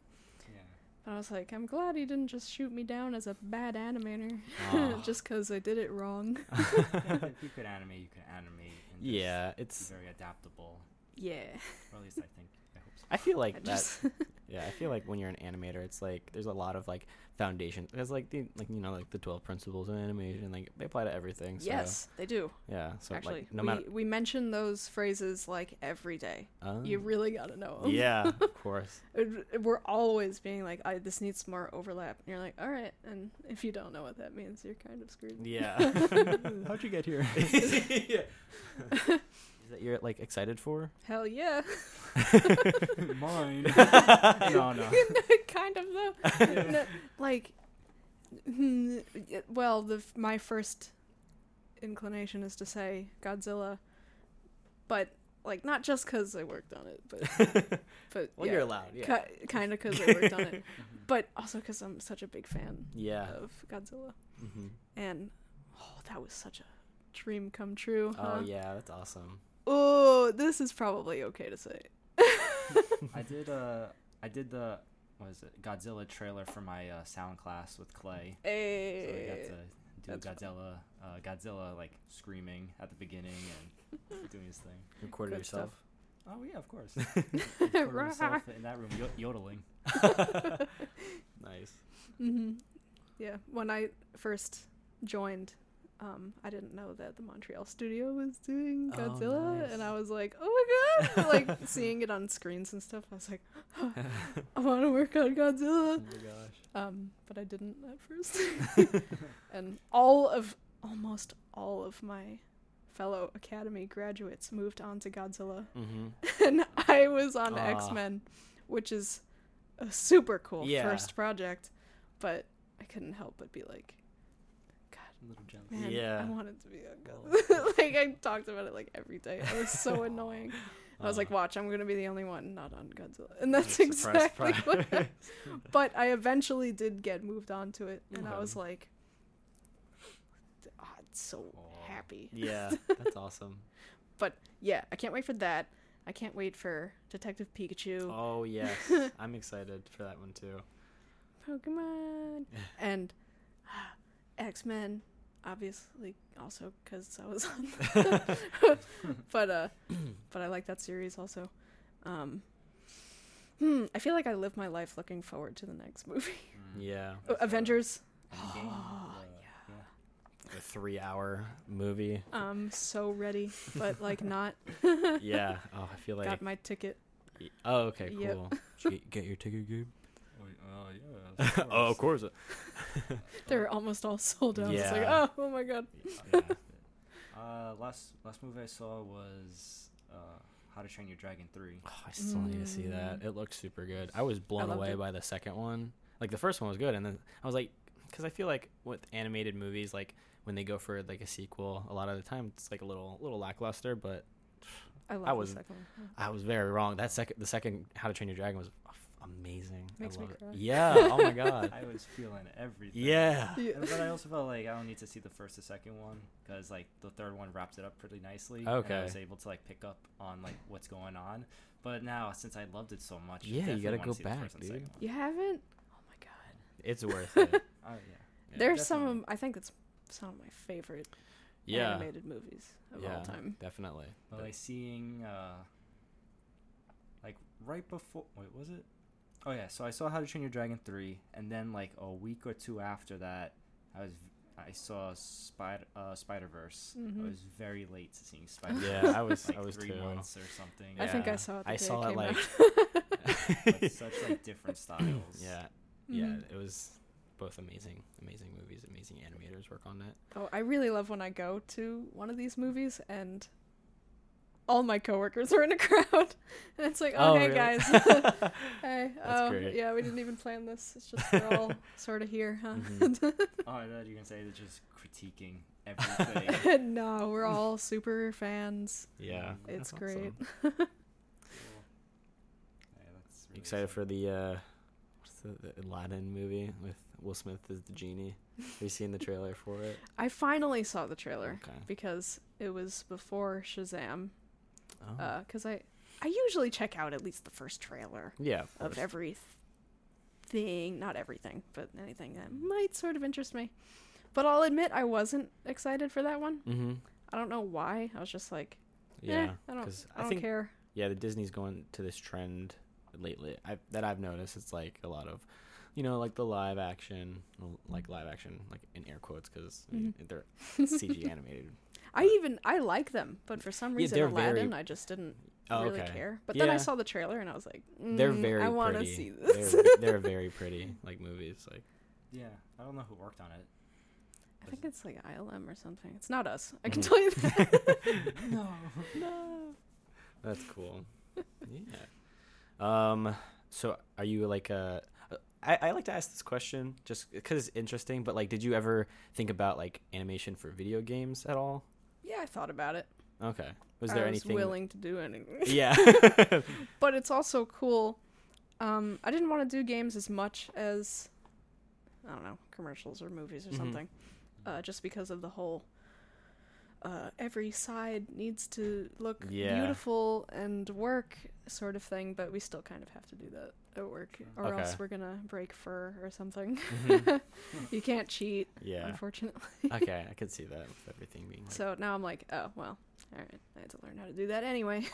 [0.48, 0.62] Yeah.
[1.04, 3.74] But I was like, I'm glad he didn't just shoot me down as a bad
[3.74, 4.40] animator,
[4.72, 5.02] Aw.
[5.04, 6.38] just because I did it wrong.
[6.52, 8.80] if you could animate, you could animate.
[8.94, 9.90] And just yeah, be it's.
[9.90, 10.80] very adaptable.
[11.16, 11.52] yeah.
[11.92, 12.48] Or at least I think.
[12.74, 13.04] I hope so.
[13.10, 13.98] I feel I like that.
[14.50, 16.86] just Yeah, I feel like when you're an animator, it's like there's a lot of
[16.88, 17.06] like
[17.38, 17.88] foundation.
[17.92, 20.52] There's like the like you know like the twelve principles of animation.
[20.52, 21.58] Like they apply to everything.
[21.60, 22.50] So, yes, they do.
[22.70, 22.92] Yeah.
[23.00, 23.82] So Actually, like no we matter.
[23.90, 26.48] we mention those phrases like every day.
[26.62, 26.82] Oh.
[26.82, 27.90] You really gotta know them.
[27.92, 29.00] yeah, of course.
[29.14, 32.18] It- We're always being like, I, this needs more overlap.
[32.18, 32.92] And you're like, all right.
[33.04, 35.38] And if you don't know what that means, you're kind of screwed.
[35.42, 35.78] Yeah.
[36.66, 37.26] How'd you get here?
[37.36, 39.16] yeah.
[39.70, 40.90] Is that you're like excited for?
[41.04, 41.60] Hell yeah.
[43.20, 43.62] Mine.
[43.76, 44.90] no, no.
[45.46, 46.62] kind of though.
[46.72, 46.84] No,
[47.20, 47.52] like,
[49.48, 50.90] well, the my first
[51.82, 53.78] inclination is to say Godzilla,
[54.88, 55.10] but
[55.44, 57.80] like not just because I worked on it, but
[58.12, 58.86] but well, yeah, you're allowed.
[58.92, 59.18] Yeah.
[59.20, 60.64] ki- kind of because I worked on it,
[61.06, 63.28] but also because I'm such a big fan Yeah.
[63.40, 64.66] of Godzilla, hmm
[64.96, 65.30] and
[65.80, 66.64] oh, that was such a
[67.12, 68.12] dream come true.
[68.18, 68.42] Oh huh?
[68.44, 69.38] yeah, that's awesome.
[69.72, 71.80] Oh, this is probably okay to say.
[73.14, 73.86] I did uh
[74.22, 74.78] I did the
[75.18, 78.36] what is it Godzilla trailer for my uh, sound class with Clay.
[78.44, 79.54] So we got to do
[80.06, 80.34] that's fun.
[80.34, 83.32] Godzilla uh, Godzilla like screaming at the beginning
[84.10, 84.72] and doing his thing.
[85.02, 85.70] Recorded Good yourself.
[86.28, 86.92] Oh yeah, of course.
[87.60, 89.62] Recorded myself in that room yo- yodeling.
[91.42, 91.72] Nice.
[92.18, 92.52] hmm
[93.18, 94.60] Yeah, when I first
[95.04, 95.54] joined,
[96.00, 99.72] um, I didn't know that the Montreal studio was doing Oh, Godzilla, nice.
[99.72, 103.04] and I was like, "Oh my god!" like seeing it on screens and stuff.
[103.12, 103.42] I was like,
[104.56, 106.56] "I want to work on Oh Godzilla," my gosh.
[106.74, 108.38] um, but I didn't at first.
[109.52, 112.38] and all of, almost all of my
[112.94, 116.44] fellow Academy graduates moved on to Godzilla, Mm-hmm.
[116.46, 117.66] and I was on Ah.
[117.68, 118.22] X Men,
[118.68, 119.20] which is
[119.78, 120.82] a super cool Yeah.
[120.82, 121.70] first project,
[122.20, 122.46] but
[122.80, 123.94] I couldn't help but be like,
[125.20, 125.70] God, A little jealous.
[125.70, 126.20] man, Yeah.
[126.26, 127.72] I wanted to be a Well.
[127.78, 129.38] Like I talked about it like every day.
[129.40, 130.52] It was so annoying.
[131.00, 133.54] I was like, Uh, watch, I'm gonna be the only one not on Godzilla, and
[133.54, 134.66] that's surprise, exactly surprise.
[134.66, 134.78] what.
[134.86, 135.08] happened.
[135.72, 138.88] but I eventually did get moved on to it, and I was like,
[140.78, 141.86] oh, it's so Aw.
[141.86, 142.28] happy.
[142.32, 143.60] yeah, that's awesome.
[144.18, 145.68] But yeah, I can't wait for that.
[146.06, 148.10] I can't wait for Detective Pikachu.
[148.14, 148.70] Oh yes,
[149.18, 150.58] I'm excited for that one too.
[151.48, 152.44] Pokemon
[152.78, 153.12] and
[154.38, 155.00] X Men,
[155.44, 158.20] obviously also because I was on.
[159.32, 159.68] but uh,
[160.30, 161.50] but I like that series also.
[162.04, 162.42] Um,
[163.58, 166.30] hmm, I feel like I live my life looking forward to the next movie.
[166.76, 166.82] Mm.
[166.82, 168.00] Yeah, Oh, Avengers.
[168.32, 170.56] Oh, the- yeah.
[170.56, 172.22] a three-hour movie.
[172.32, 174.54] I'm so ready, but like not.
[175.20, 175.56] yeah.
[175.76, 176.28] Oh, I feel like.
[176.28, 176.96] Got my ticket.
[177.64, 178.34] Oh, okay, Yep.
[178.34, 178.50] cool.
[178.50, 179.86] Did you get, get your ticket, Gabe?
[181.40, 182.24] Oh, y- uh, oh, of course.
[183.46, 184.74] They're almost all sold out.
[184.74, 185.26] It's like, Yeah.
[185.36, 185.86] oh, oh my god.
[186.34, 186.40] Yeah.
[187.36, 190.16] Uh, last last movie I saw was uh,
[190.74, 191.80] How to Train Your Dragon Three.
[191.86, 193.20] Oh, I still need to see that.
[193.20, 193.26] Mm.
[193.26, 194.10] It looked super good.
[194.14, 194.98] I was blown loved away it.
[194.98, 195.92] by the second one.
[196.20, 197.70] Like the first one was good, and then I was like,
[198.10, 200.14] because I feel like with animated movies, like
[200.44, 202.84] when they go for like a sequel, a lot of the time it's like a
[202.84, 203.96] little little lackluster.
[203.96, 204.24] But
[205.08, 206.10] I love was- the second one.
[206.18, 206.96] I was very wrong.
[206.96, 208.72] That second, the second How to Train Your Dragon was f-
[209.24, 209.90] amazing.
[209.98, 210.48] Makes I me love cry.
[210.48, 210.54] It.
[210.56, 210.94] Yeah.
[210.96, 211.72] Oh my god.
[211.82, 213.02] I was feeling everything.
[213.02, 213.54] yeah.
[213.56, 213.72] Yeah.
[213.80, 216.18] But I also felt like I don't need to see the first or second one
[216.42, 218.60] because like the third one wraps it up pretty nicely.
[218.60, 218.94] And Okay.
[218.96, 221.44] I was able to like pick up on like what's going on.
[221.82, 224.86] But now since I loved it so much, Yeah, you gotta go back, first dude.
[225.00, 225.60] You haven't?
[225.92, 226.54] Oh my god.
[226.84, 227.62] It's worth it.
[227.86, 228.16] Oh yeah.
[228.52, 228.58] Yeah.
[228.58, 229.18] There's some definitely.
[229.20, 229.72] of I think it's
[230.10, 231.08] some of my favorite
[231.66, 231.94] Yeah.
[231.94, 233.16] animated movies of yeah.
[233.16, 233.56] all time.
[233.60, 234.06] Definitely.
[234.30, 235.54] But like seeing uh
[237.24, 238.84] like right before wait was it?
[239.46, 242.10] Oh yeah, so I saw How to Train Your Dragon three, and then like a
[242.10, 243.54] week or two after that,
[243.96, 244.12] I was
[244.58, 246.94] I saw Spider uh, Spider Verse.
[246.98, 247.20] Mhm.
[247.26, 248.78] I was very late to seeing Spider.
[248.86, 249.48] Yeah, I was.
[249.48, 249.96] like I was three too.
[250.02, 250.96] months or something.
[250.96, 251.04] Yeah.
[251.04, 251.64] I think I saw it.
[251.64, 252.36] The I day saw it came like.
[252.36, 253.90] out.
[253.90, 255.40] Such like different styles.
[255.42, 255.66] Yeah.
[256.08, 256.24] Yeah.
[256.26, 256.52] Mhm.
[256.52, 256.90] It was
[257.38, 258.82] both amazing, amazing movies.
[258.90, 260.14] Amazing animators work on it.
[260.36, 263.46] Oh, I really love when I go to one of these movies and
[264.70, 266.34] all my coworkers are in a crowd,
[266.78, 267.54] and it's like, oh, hey really?
[267.54, 267.82] guys,
[268.82, 269.74] hey, That's oh great.
[269.74, 270.94] yeah, we didn't even plan this.
[270.96, 272.74] It's just we're all sort of here, huh?
[272.98, 273.32] Mhm.
[273.66, 275.56] Oh, I thought you were gonna say they're just critiquing
[275.86, 276.94] everything.
[276.94, 279.08] no, we're all super fans.
[279.18, 279.54] Yeah.
[279.68, 280.32] It's great.
[280.62, 280.64] awesome.
[280.70, 280.72] Cool.
[280.78, 280.86] Yeah,
[283.48, 284.56] really excited for the uh,
[285.20, 288.34] what's the, the Aladdin movie with Will Smith as the genie?
[288.58, 289.98] Have you seen the trailer for it?
[290.18, 291.76] I finally saw the trailer Okay.
[291.86, 294.28] because it was before Shazam,
[295.18, 295.40] Oh.
[295.46, 295.80] because I
[296.22, 299.36] I usually check out at least the first trailer yeah, of of every
[300.46, 303.70] thing, not everything, but anything that might sort of interest me.
[304.34, 306.60] But I'll admit I wasn't excited for that one.
[306.68, 306.92] Mm-hmm.
[307.32, 308.10] I don't know why.
[308.16, 308.76] I was just like,
[309.22, 310.70] Yeah, eh, I don't, I don't think care.
[310.94, 312.74] yeah, the Disney's going to this trend
[313.18, 313.56] lately.
[313.64, 314.56] I, that I've noticed.
[314.56, 315.44] It's like a lot of,
[315.94, 317.42] you know, like the live action,
[317.88, 320.12] like live action, like in air quotes, because Mhm.
[320.28, 320.44] they're
[320.78, 321.72] CG animated.
[322.14, 325.34] I even I like them, but for some reason they're very- Aladdin I just didn't
[325.72, 326.12] Oh, really okay.
[326.12, 326.40] care.
[326.46, 328.94] But then I saw the trailer and I was like, They're "Mm, very I want
[328.94, 329.14] to pretty.
[329.14, 329.70] see this.
[329.72, 331.64] They're, they're very pretty, like movies.
[331.70, 331.84] Like
[332.32, 332.46] Yeah,
[332.78, 333.64] I don't know who worked on it.
[334.62, 336.10] I think it's like ILM or something.
[336.16, 336.74] It's not us.
[336.84, 337.98] I can tell you that.
[338.50, 338.68] no.
[339.14, 339.74] no,
[340.42, 341.04] that's cool.
[341.68, 341.82] yeah.
[342.80, 343.34] Um.
[343.70, 345.02] So, are you like a?
[345.62, 348.22] I, I like to ask this question just because it's interesting.
[348.24, 351.84] But like, did you ever think about like animation for video games at all?
[352.30, 353.06] Yeah, I thought about it.
[353.42, 353.68] Okay.
[354.00, 354.54] Was there I anything?
[354.54, 355.46] was willing to do anything.
[355.66, 355.94] Yeah.
[357.00, 358.18] but it's also cool.
[358.80, 361.28] Um, I didn't want to do games as much as
[362.28, 363.76] I don't know commercials or movies or Mhm.
[363.76, 364.08] something,
[364.66, 365.84] uh, just because of the whole.
[367.02, 369.78] Uh, every side needs to look Yeah.
[369.78, 371.34] beautiful and work,
[371.66, 372.34] sort of thing.
[372.34, 373.72] But we still kind of have to do that
[374.04, 374.80] at work, or Okay.
[374.82, 376.78] else we're gonna break fur or something.
[377.06, 377.40] Mhm.
[377.90, 379.06] you can't cheat, yeah.
[379.08, 379.60] unfortunately.
[379.92, 381.64] Okay, I could see that with everything being.
[381.64, 382.98] Like, So now I'm like, oh well,
[383.32, 383.60] all right.
[383.76, 385.06] I had to learn how to do that anyway.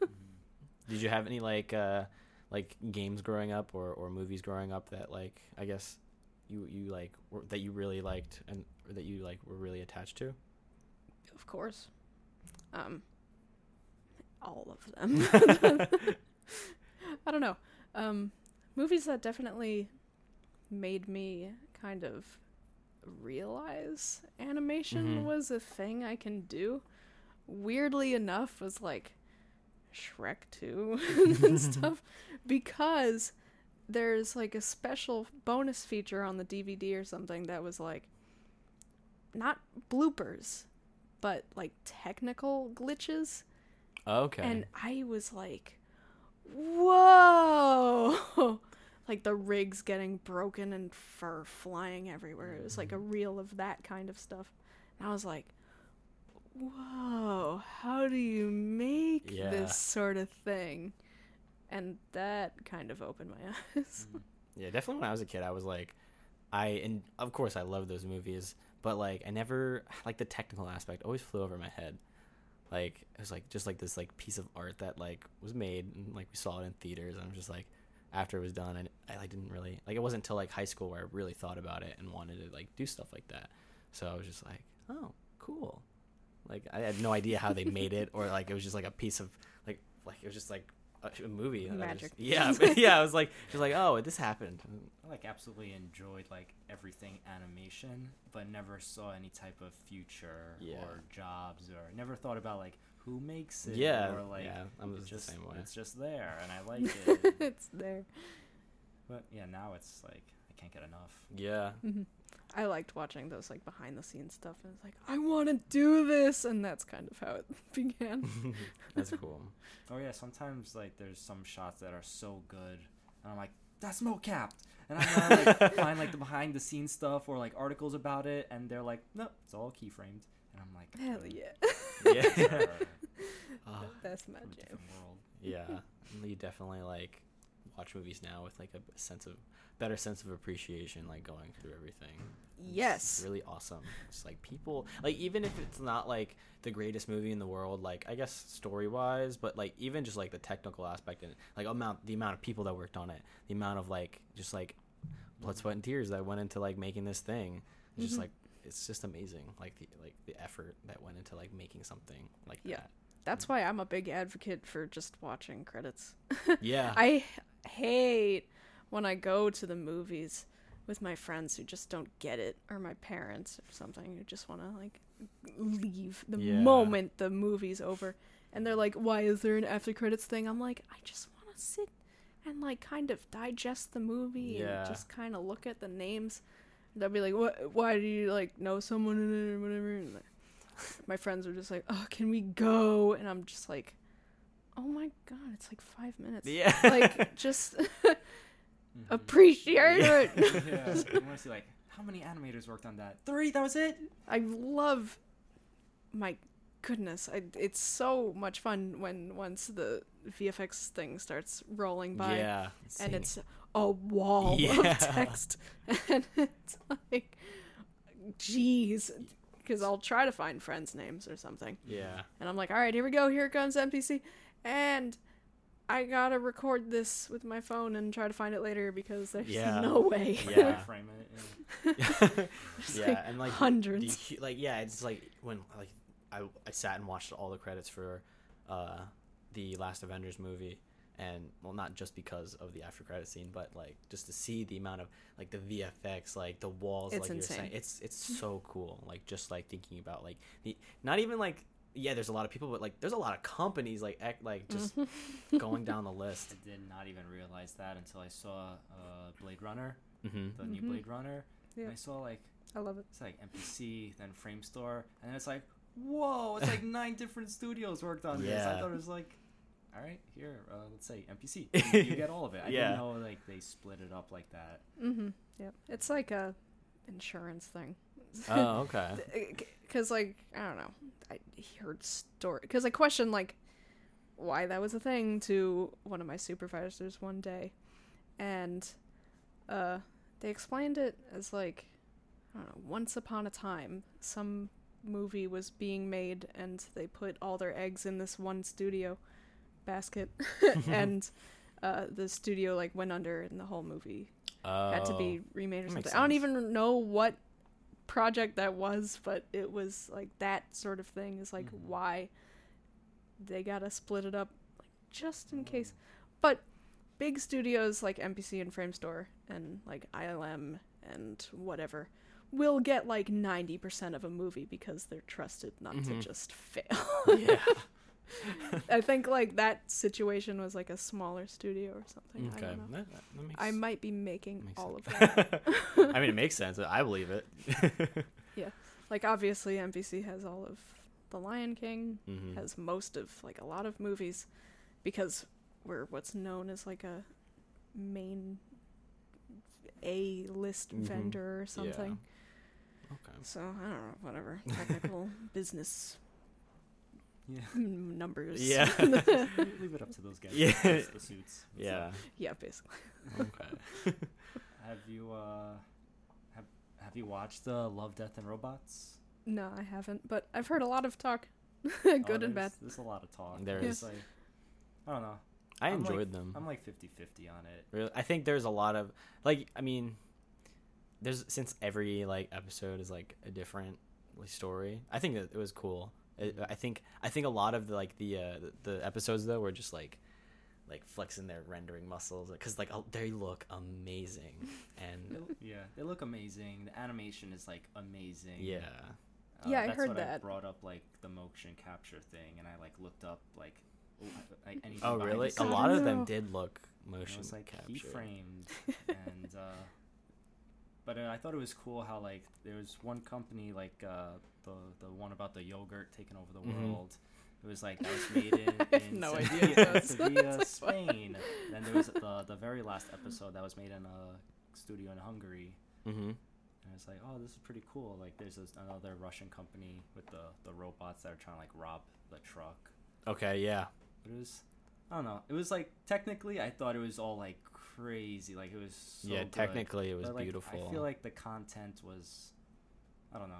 [0.88, 2.04] Did you have any like uh
[2.50, 5.98] like games growing up or or movies growing up that like I guess
[6.48, 9.80] you you like were, that you really liked and or that you like were really
[9.80, 10.34] attached to?
[11.34, 11.88] Of course.
[12.72, 13.02] Um
[14.42, 15.26] all of them.
[17.26, 17.56] I don't know.
[17.94, 18.32] Um
[18.76, 19.88] movies that definitely
[20.70, 22.24] made me kind of
[23.22, 25.24] realize animation Mhm.
[25.24, 26.82] was a thing I can do.
[27.46, 29.12] Weirdly enough was like
[29.92, 30.98] Shrek 2
[31.44, 32.02] and stuff
[32.46, 33.32] because
[33.88, 38.08] there's like a special bonus feature on the DVD or something that was like
[39.34, 40.64] not bloopers
[41.20, 43.42] but like technical glitches
[44.06, 44.42] Okay.
[44.42, 45.78] and I was like
[46.52, 48.16] whoa!
[49.06, 52.54] Like the rigs getting broken and fur flying everywhere.
[52.54, 53.10] It was like a mm-hmm.
[53.10, 54.46] reel of that kind of stuff.
[54.98, 55.44] And I was like
[56.54, 59.50] whoa how do you make Yeah.
[59.50, 60.92] this sort of thing?
[61.70, 63.36] And that kind of opened my
[63.76, 64.06] eyes.
[64.08, 64.18] Mm-hmm.
[64.56, 65.94] Yeah, definitely when I was a kid, I was like,
[66.52, 70.68] I and of course I love those movies, but like I never like the technical
[70.68, 71.98] aspect always flew over my head.
[72.74, 75.86] Like it was like just like this like piece of art that like was made
[75.94, 77.14] and like we saw it in theaters.
[77.14, 77.66] And I'm just like,
[78.12, 80.64] after it was done, and I like didn't really like it wasn't until like high
[80.64, 83.48] school where I really thought about it and wanted to like do stuff like that.
[83.92, 85.82] So I was just like, oh, cool.
[86.48, 88.86] Like I had no idea how they made it, or like it was just like
[88.86, 89.30] a piece of
[89.68, 90.66] like like it was just like
[91.04, 91.68] a, a movie.
[91.68, 92.10] that Magic.
[92.16, 92.98] just- yeah, yeah.
[92.98, 94.62] I was like, just like, oh, this happened.
[95.06, 100.76] I like absolutely enjoyed like everything animation, but never saw any type of future Yeah.
[100.76, 104.94] or jobs or never thought about like who makes it Yeah, or like yeah, I'm
[104.96, 105.56] it's just the same way.
[105.58, 107.34] It's just there and I like it.
[107.40, 108.04] it's there
[109.08, 111.12] but yeah, now it's like I can't get enough.
[111.36, 112.02] Yeah, hmm
[112.56, 115.58] I liked watching those like behind the scenes stuff, and it's like I want to
[115.70, 118.28] do this, and that's kind of how it began.
[118.94, 119.40] that's cool.
[119.90, 122.78] Oh yeah, sometimes like there's some shots that are so good,
[123.22, 123.50] and I'm like,
[123.80, 124.50] that's mocap,
[124.88, 128.26] and I gotta like find like the behind the scenes stuff or like articles about
[128.26, 131.52] it, and they're like, no, it's all keyframed, and I'm like, Hell yeah,
[132.04, 132.68] Yeah, "We're
[133.66, 134.78] Ah, that's my from jam.
[135.42, 135.78] yeah.
[136.22, 137.20] You definitely like
[137.76, 139.34] watch movies now with like a sense of
[139.78, 142.16] better sense of appreciation, like going through everything.
[142.66, 143.20] Yes.
[143.24, 143.80] really awesome.
[144.08, 147.82] It's like people like even if it's not like the greatest movie in the world,
[147.82, 151.66] like I guess story wise, but like even just like the technical aspect and like
[151.66, 154.74] amount the amount of people that worked on it, the amount of like just like
[155.40, 157.60] blood, sweat, and tears that went into like making this thing.
[157.96, 158.22] It's just Mhm.
[158.22, 158.30] like
[158.64, 162.60] it's just amazing, like the like the effort that went into like making something like
[162.64, 162.76] Yeah.
[162.76, 162.90] that.
[163.24, 166.14] That's why I'm a big advocate for just watching credits.
[166.60, 166.94] Yeah.
[166.96, 167.24] I
[167.68, 168.48] hate
[168.90, 170.46] when I go to the movies
[170.86, 174.48] with my friends who just don't get it, or my parents or something who just
[174.48, 175.00] want to like
[175.56, 176.54] leave the Yeah.
[176.54, 178.14] moment the movie's over,
[178.52, 181.56] and they're like, "Why is there an after credits thing?" I'm like, I just want
[181.56, 181.88] to sit
[182.46, 184.66] and like kind of digest the movie Yeah.
[184.66, 186.42] and just kind of look at the names.
[186.96, 187.72] They'll be like, "What?
[187.72, 190.24] Why do you like know someone in it or whatever?" And like,
[191.06, 193.94] my friends are just like, "Oh, can we go?" And I'm just like,
[194.76, 196.74] "Oh my god, it's like five minutes." yeah.
[196.84, 199.06] like just Mhm.
[199.10, 200.20] appreciate Yeah.
[200.20, 200.30] it.
[200.36, 203.18] yeah, I want to see like how many animators worked on that.
[203.26, 203.50] Three.
[203.50, 203.96] That was it.
[204.28, 205.18] I love
[206.12, 206.36] my
[206.82, 210.02] goodness, I, it's so much fun when once the
[210.38, 213.38] VFX thing starts rolling by yeah, and seeing- it's
[213.74, 214.78] a wall Yeah.
[214.78, 215.56] of text
[216.08, 216.76] and it's
[217.10, 217.36] like
[218.38, 219.10] jeez
[219.58, 222.94] because I'll try to find friends names or something yeah, and I'm like all right
[222.94, 224.20] here we go here comes MPC
[224.64, 225.16] and
[225.88, 229.48] I gotta record this with my phone and try to find it later because there's
[229.48, 229.80] Yeah.
[229.80, 230.82] no way Yeah.
[230.84, 231.20] Frame it.
[231.98, 232.46] Yeah.
[232.94, 235.90] Yeah, like, and like hundreds do you- like yeah, it's like when like
[236.32, 238.22] I I sat and watched all the credits for
[238.68, 238.98] uh
[239.52, 240.78] the last Avengers movie
[241.18, 244.64] and well not just because of the after credit scene but like just to see
[244.64, 245.08] the amount of
[245.38, 247.76] like the VFX like the walls It's like you were saying insane.
[247.76, 251.64] it's it's so cool like just like thinking about like the not even like
[251.94, 254.40] yeah there's a lot of people but like there's a lot of companies like ec-
[254.42, 255.56] like just Mm-hmm.
[255.58, 259.62] going down the list I did not even realize that until I saw uh, Blade
[259.62, 259.96] Runner,
[260.28, 260.88] hmm the new Mhm.
[260.88, 261.44] Blade Runner.
[261.76, 261.84] Yeah.
[261.84, 262.40] And I saw like
[262.76, 265.62] I love it it's like MPC, then Framestore, and then it's like,
[265.96, 268.66] whoa, it's like nine different studios worked on this.
[268.66, 269.36] I thought it was like,
[269.96, 271.68] all right, here, uh, let's say MPC.
[271.94, 272.62] you, you get all of it.
[272.66, 272.88] I Yeah.
[272.88, 274.80] didn't know like they split it up like that.
[275.02, 275.28] mm-hmm
[275.60, 276.52] yeah it's like a
[277.06, 277.94] insurance thing
[278.50, 279.54] oh okay.
[279.82, 280.90] Because like i don't know.
[281.30, 281.38] I
[281.82, 283.54] heard story because i questioned like
[284.36, 287.72] why that was a thing to one of my supervisors one day.
[288.38, 288.86] And
[289.68, 289.98] uh
[290.40, 291.86] they explained it as like
[292.54, 294.68] i don't know once upon a time some
[295.02, 299.16] movie was being made and they put all their eggs in this one studio
[299.86, 300.28] basket.
[300.88, 301.28] And
[301.82, 304.30] uh the studio like went under and the whole movie
[304.64, 306.12] had to be remade or something.
[306.12, 307.34] I don't even know what
[308.06, 311.80] project that was, but it was like that sort of thing is like Mhm.
[311.86, 312.28] why
[313.44, 315.92] they gotta split it up like just in case.
[316.40, 316.60] But
[317.18, 322.08] big studios like MPC and Framestore and like ILM and whatever
[322.52, 326.20] will get like 90% of a movie because they're trusted not to Mhm.
[326.22, 326.84] just fail.
[327.38, 327.58] yeah
[328.90, 332.50] I think like that situation was like a smaller studio or something.
[332.52, 332.96] I okay don't know.
[332.98, 333.22] that, that,
[333.58, 335.22] I might be making all sense.
[335.22, 335.62] of that.
[336.14, 336.78] I mean, it makes sense.
[336.78, 337.46] I believe it.
[338.56, 338.70] Yeah,
[339.10, 340.78] like obviously MPC has all of
[341.30, 342.54] The Lion King, Mhm.
[342.56, 344.46] has most of like a lot of movies
[345.02, 345.44] because
[345.84, 347.24] we're what's known as like a
[347.96, 348.58] main
[350.02, 351.06] A list Mhm.
[351.06, 352.18] vendor or something.
[353.10, 353.38] Okay.
[353.42, 354.60] So I don't know, whatever.
[354.68, 356.16] Technical business
[357.48, 357.60] Yeah.
[357.74, 358.62] numbers.
[358.62, 358.88] Yeah.
[358.98, 360.52] Leave it up to those guys.
[360.54, 360.72] Yeah.
[360.82, 361.66] The suits.
[361.76, 362.06] Yeah.
[362.06, 362.14] up?
[362.38, 362.96] yeah, basically.
[363.38, 364.14] Okay.
[364.86, 365.72] Have you uh,
[366.54, 366.64] have
[366.98, 369.18] have you watched uh, Love, Death, and Robots?
[369.46, 371.48] No, I haven't, but I've heard a lot of talk,
[372.06, 372.70] Oh, good and bad.
[372.72, 373.62] there's- There's a lot of talk.
[373.62, 374.02] There is.
[374.02, 374.12] Like,
[375.06, 375.38] I don't know.
[375.82, 376.54] I I'm like- enjoyed them.
[376.56, 377.84] I'm like 50-50 on it.
[377.92, 379.12] Really, I think there's a lot of
[379.44, 379.68] like.
[379.76, 380.16] I mean,
[381.20, 383.98] there's since every like episode is like a different
[384.38, 385.00] like, story.
[385.12, 386.10] I think that it was cool.
[386.38, 388.40] It, I think I think a lot of the like the uh,
[388.82, 390.18] the, the episodes though were just like
[390.90, 394.54] like flexing their rendering muscles because like oh, they look amazing
[394.98, 396.86] and Yeah, they look amazing.
[396.86, 398.58] The animation is like amazing.
[398.60, 398.80] yeah
[399.64, 400.42] Uh, Yeah, I that's heard what I that.
[400.42, 403.74] brought up like the motion capture thing, and I like looked up like,
[404.22, 404.28] ooh,
[404.66, 405.00] like anything.
[405.08, 407.52] oh really the a I lot scenes, of them did look and motion It was
[407.52, 407.86] like captured.
[407.88, 408.66] key framed,
[409.08, 409.72] and uh,
[411.06, 414.38] but uh, I thought it was cool how like there was one company like uh,
[414.64, 416.92] the the one about the yogurt taking over the Mhm.
[416.92, 417.16] world.
[417.62, 418.74] It was like that was made in,
[419.14, 420.64] in no Sevilla, Sevilla.
[420.66, 421.36] Spain.
[421.70, 424.36] then there was the the very last episode that was made in a
[424.76, 425.72] studio in Hungary.
[426.06, 426.30] mm-hmm.
[426.30, 428.18] And I was like, oh, this is pretty cool.
[428.20, 431.70] Like, there's this, another Russian company with the, the robots that are trying to like
[431.74, 432.90] rob the truck.
[433.26, 433.86] okay yeah
[434.22, 434.64] But it was,
[435.10, 435.40] I don't know.
[435.48, 437.58] It was like technically, I thought it was all like
[437.96, 438.54] crazy.
[438.54, 438.94] Like it was.
[439.22, 439.52] So yeah good.
[439.52, 442.52] technically it was But, like, beautiful I feel like the content was,
[443.34, 443.54] I don't know.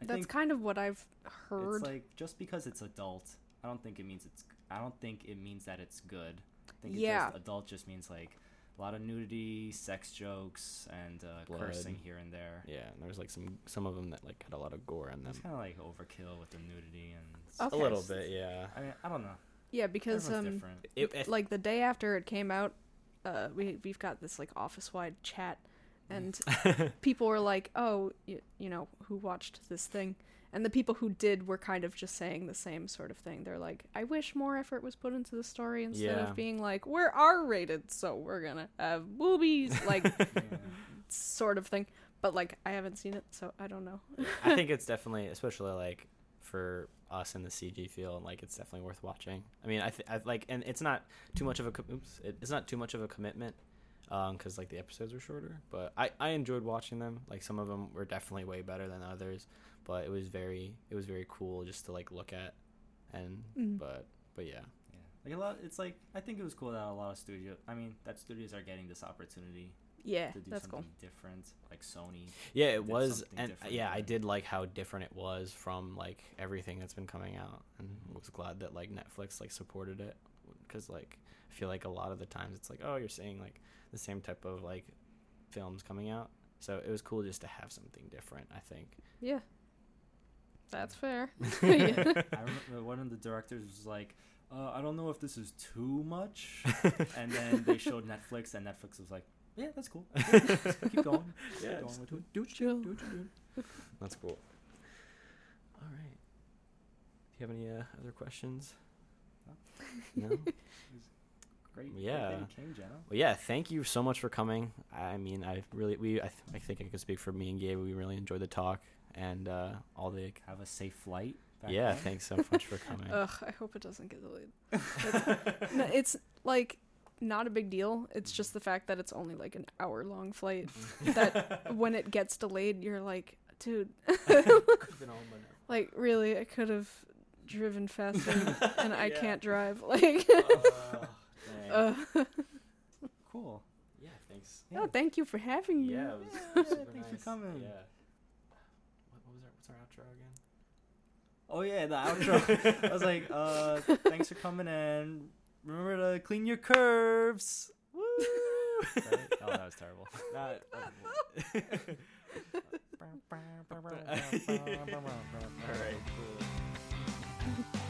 [0.00, 1.04] I That's think kind of what I've
[1.48, 1.76] heard.
[1.76, 3.28] it's like just because it's adult,
[3.64, 4.44] I don't think it means it's.
[4.70, 6.40] I don't think it means that it's good.
[6.68, 7.26] I think it's Yeah.
[7.26, 8.36] just, adult just means like
[8.78, 12.62] a lot of nudity, sex jokes, and uh, cursing here and there.
[12.68, 14.86] yeah and there was like some some of them that like had a lot of
[14.86, 17.26] gore in them It's kind of like overkill with the nudity and.
[17.60, 17.76] Okay.
[17.76, 19.34] a little bit yeah I mean, I don't know.
[19.72, 20.86] yeah, because Everyone's um, different.
[20.94, 22.72] it, it, like the day after it came out,
[23.28, 25.58] uh, we we've got this like office wide chat,
[26.10, 26.38] and
[27.00, 30.14] people were like, "Oh, you, you know, who watched this thing?"
[30.50, 33.44] And the people who did were kind of just saying the same sort of thing.
[33.44, 36.30] They're like, "I wish more effort was put into the story instead Yeah.
[36.30, 40.04] of being like, we're R rated, so we're gonna have boobies," like
[40.34, 40.42] Yeah.
[41.08, 41.86] sort of thing.
[42.20, 44.00] But like, I haven't seen it, so I don't know.
[44.44, 46.06] I think it's definitely, especially like
[46.48, 49.42] for us in the CG field, and like it's definitely worth watching.
[49.64, 52.20] I mean, I, th- I like, and it's not too much of a, com- oops,
[52.24, 53.54] it, it's not too much of a commitment,
[54.10, 55.60] um, because like the episodes are shorter.
[55.70, 57.20] But I, I enjoyed watching them.
[57.30, 59.46] Like some of them were definitely way better than others,
[59.84, 62.54] but it was very, it was very cool just to like look at
[63.12, 63.78] and Mm.
[63.78, 64.60] but but yeah.
[64.92, 65.58] Yeah, like a lot.
[65.62, 67.54] It's like I think it was cool that a lot of studio.
[67.66, 69.72] I mean, that studios are getting this opportunity
[70.04, 70.90] Yeah, to do that's something cool.
[71.00, 72.28] different, like Sony.
[72.54, 76.22] Yeah, it was, and different yeah, I did like how different it was from like
[76.38, 80.16] everything that's been coming out, and was glad that like Netflix like supported it,
[80.66, 81.18] because like
[81.50, 83.60] I feel like a lot of the times it's like oh you're seeing like
[83.92, 84.84] the same type of like
[85.50, 86.30] films coming out,
[86.60, 88.46] so it was cool just to have something different.
[88.54, 88.96] I think.
[89.20, 89.40] Yeah,
[90.70, 91.30] that's fair.
[91.62, 94.14] I remember one of the directors was like,
[94.52, 96.64] uh, "I don't know if this is too much,"
[97.16, 99.24] and then they showed Netflix, and Netflix was like,
[99.58, 100.04] "Yeah, that's cool.
[100.16, 101.24] Keep going.
[101.62, 102.82] Yeah, Keep just going with do, it." do what you do.
[102.82, 103.64] Do what you do.
[104.00, 104.38] That's cool.
[105.80, 106.16] All right.
[107.36, 108.74] Do you have any uh, other questions?
[110.16, 110.28] No.
[111.74, 111.92] Great.
[111.92, 112.30] great Yeah.
[112.30, 112.74] that you came,
[113.08, 114.72] Well, yeah, thank you so much for coming.
[114.92, 117.60] I mean, I really, we, I, th- I think I could speak for me and
[117.60, 117.78] Gabe.
[117.78, 118.80] We really enjoyed the talk
[119.14, 120.32] and uh, all the.
[120.48, 121.36] Have a safe flight.
[121.62, 122.00] back Yeah, home.
[122.02, 123.08] thanks so much for coming.
[123.12, 124.48] Ugh, I hope it doesn't get delayed.
[124.72, 126.78] It's, no, it's like
[127.20, 128.06] not a big deal.
[128.14, 130.68] It's just the fact that it's only like an hour long flight.
[131.04, 133.88] That when it gets delayed, you're like, dude,
[135.68, 136.88] like really, I could have
[137.46, 138.30] driven faster,
[138.78, 139.20] and I Yeah.
[139.20, 139.82] can't drive.
[139.82, 141.70] Like, Dang.
[141.72, 141.94] uh,
[143.32, 143.62] Cool.
[144.02, 144.62] yeah, thanks.
[144.76, 145.94] oh, thank you for having me.
[145.94, 147.60] Yeah, it was Yeah, super thanks for coming.
[147.62, 147.68] Yeah.
[149.10, 150.34] What, what was our, what's our outro again?
[151.50, 152.90] Oh yeah, the outro.
[152.90, 155.28] I was like, uh, thanks for coming and
[155.64, 157.70] remember to clean your curves.
[157.92, 158.02] Woo!
[158.96, 159.32] Right?
[159.42, 160.06] Oh, that was terrible.
[160.34, 160.62] Not,
[165.66, 167.88] All right, cool.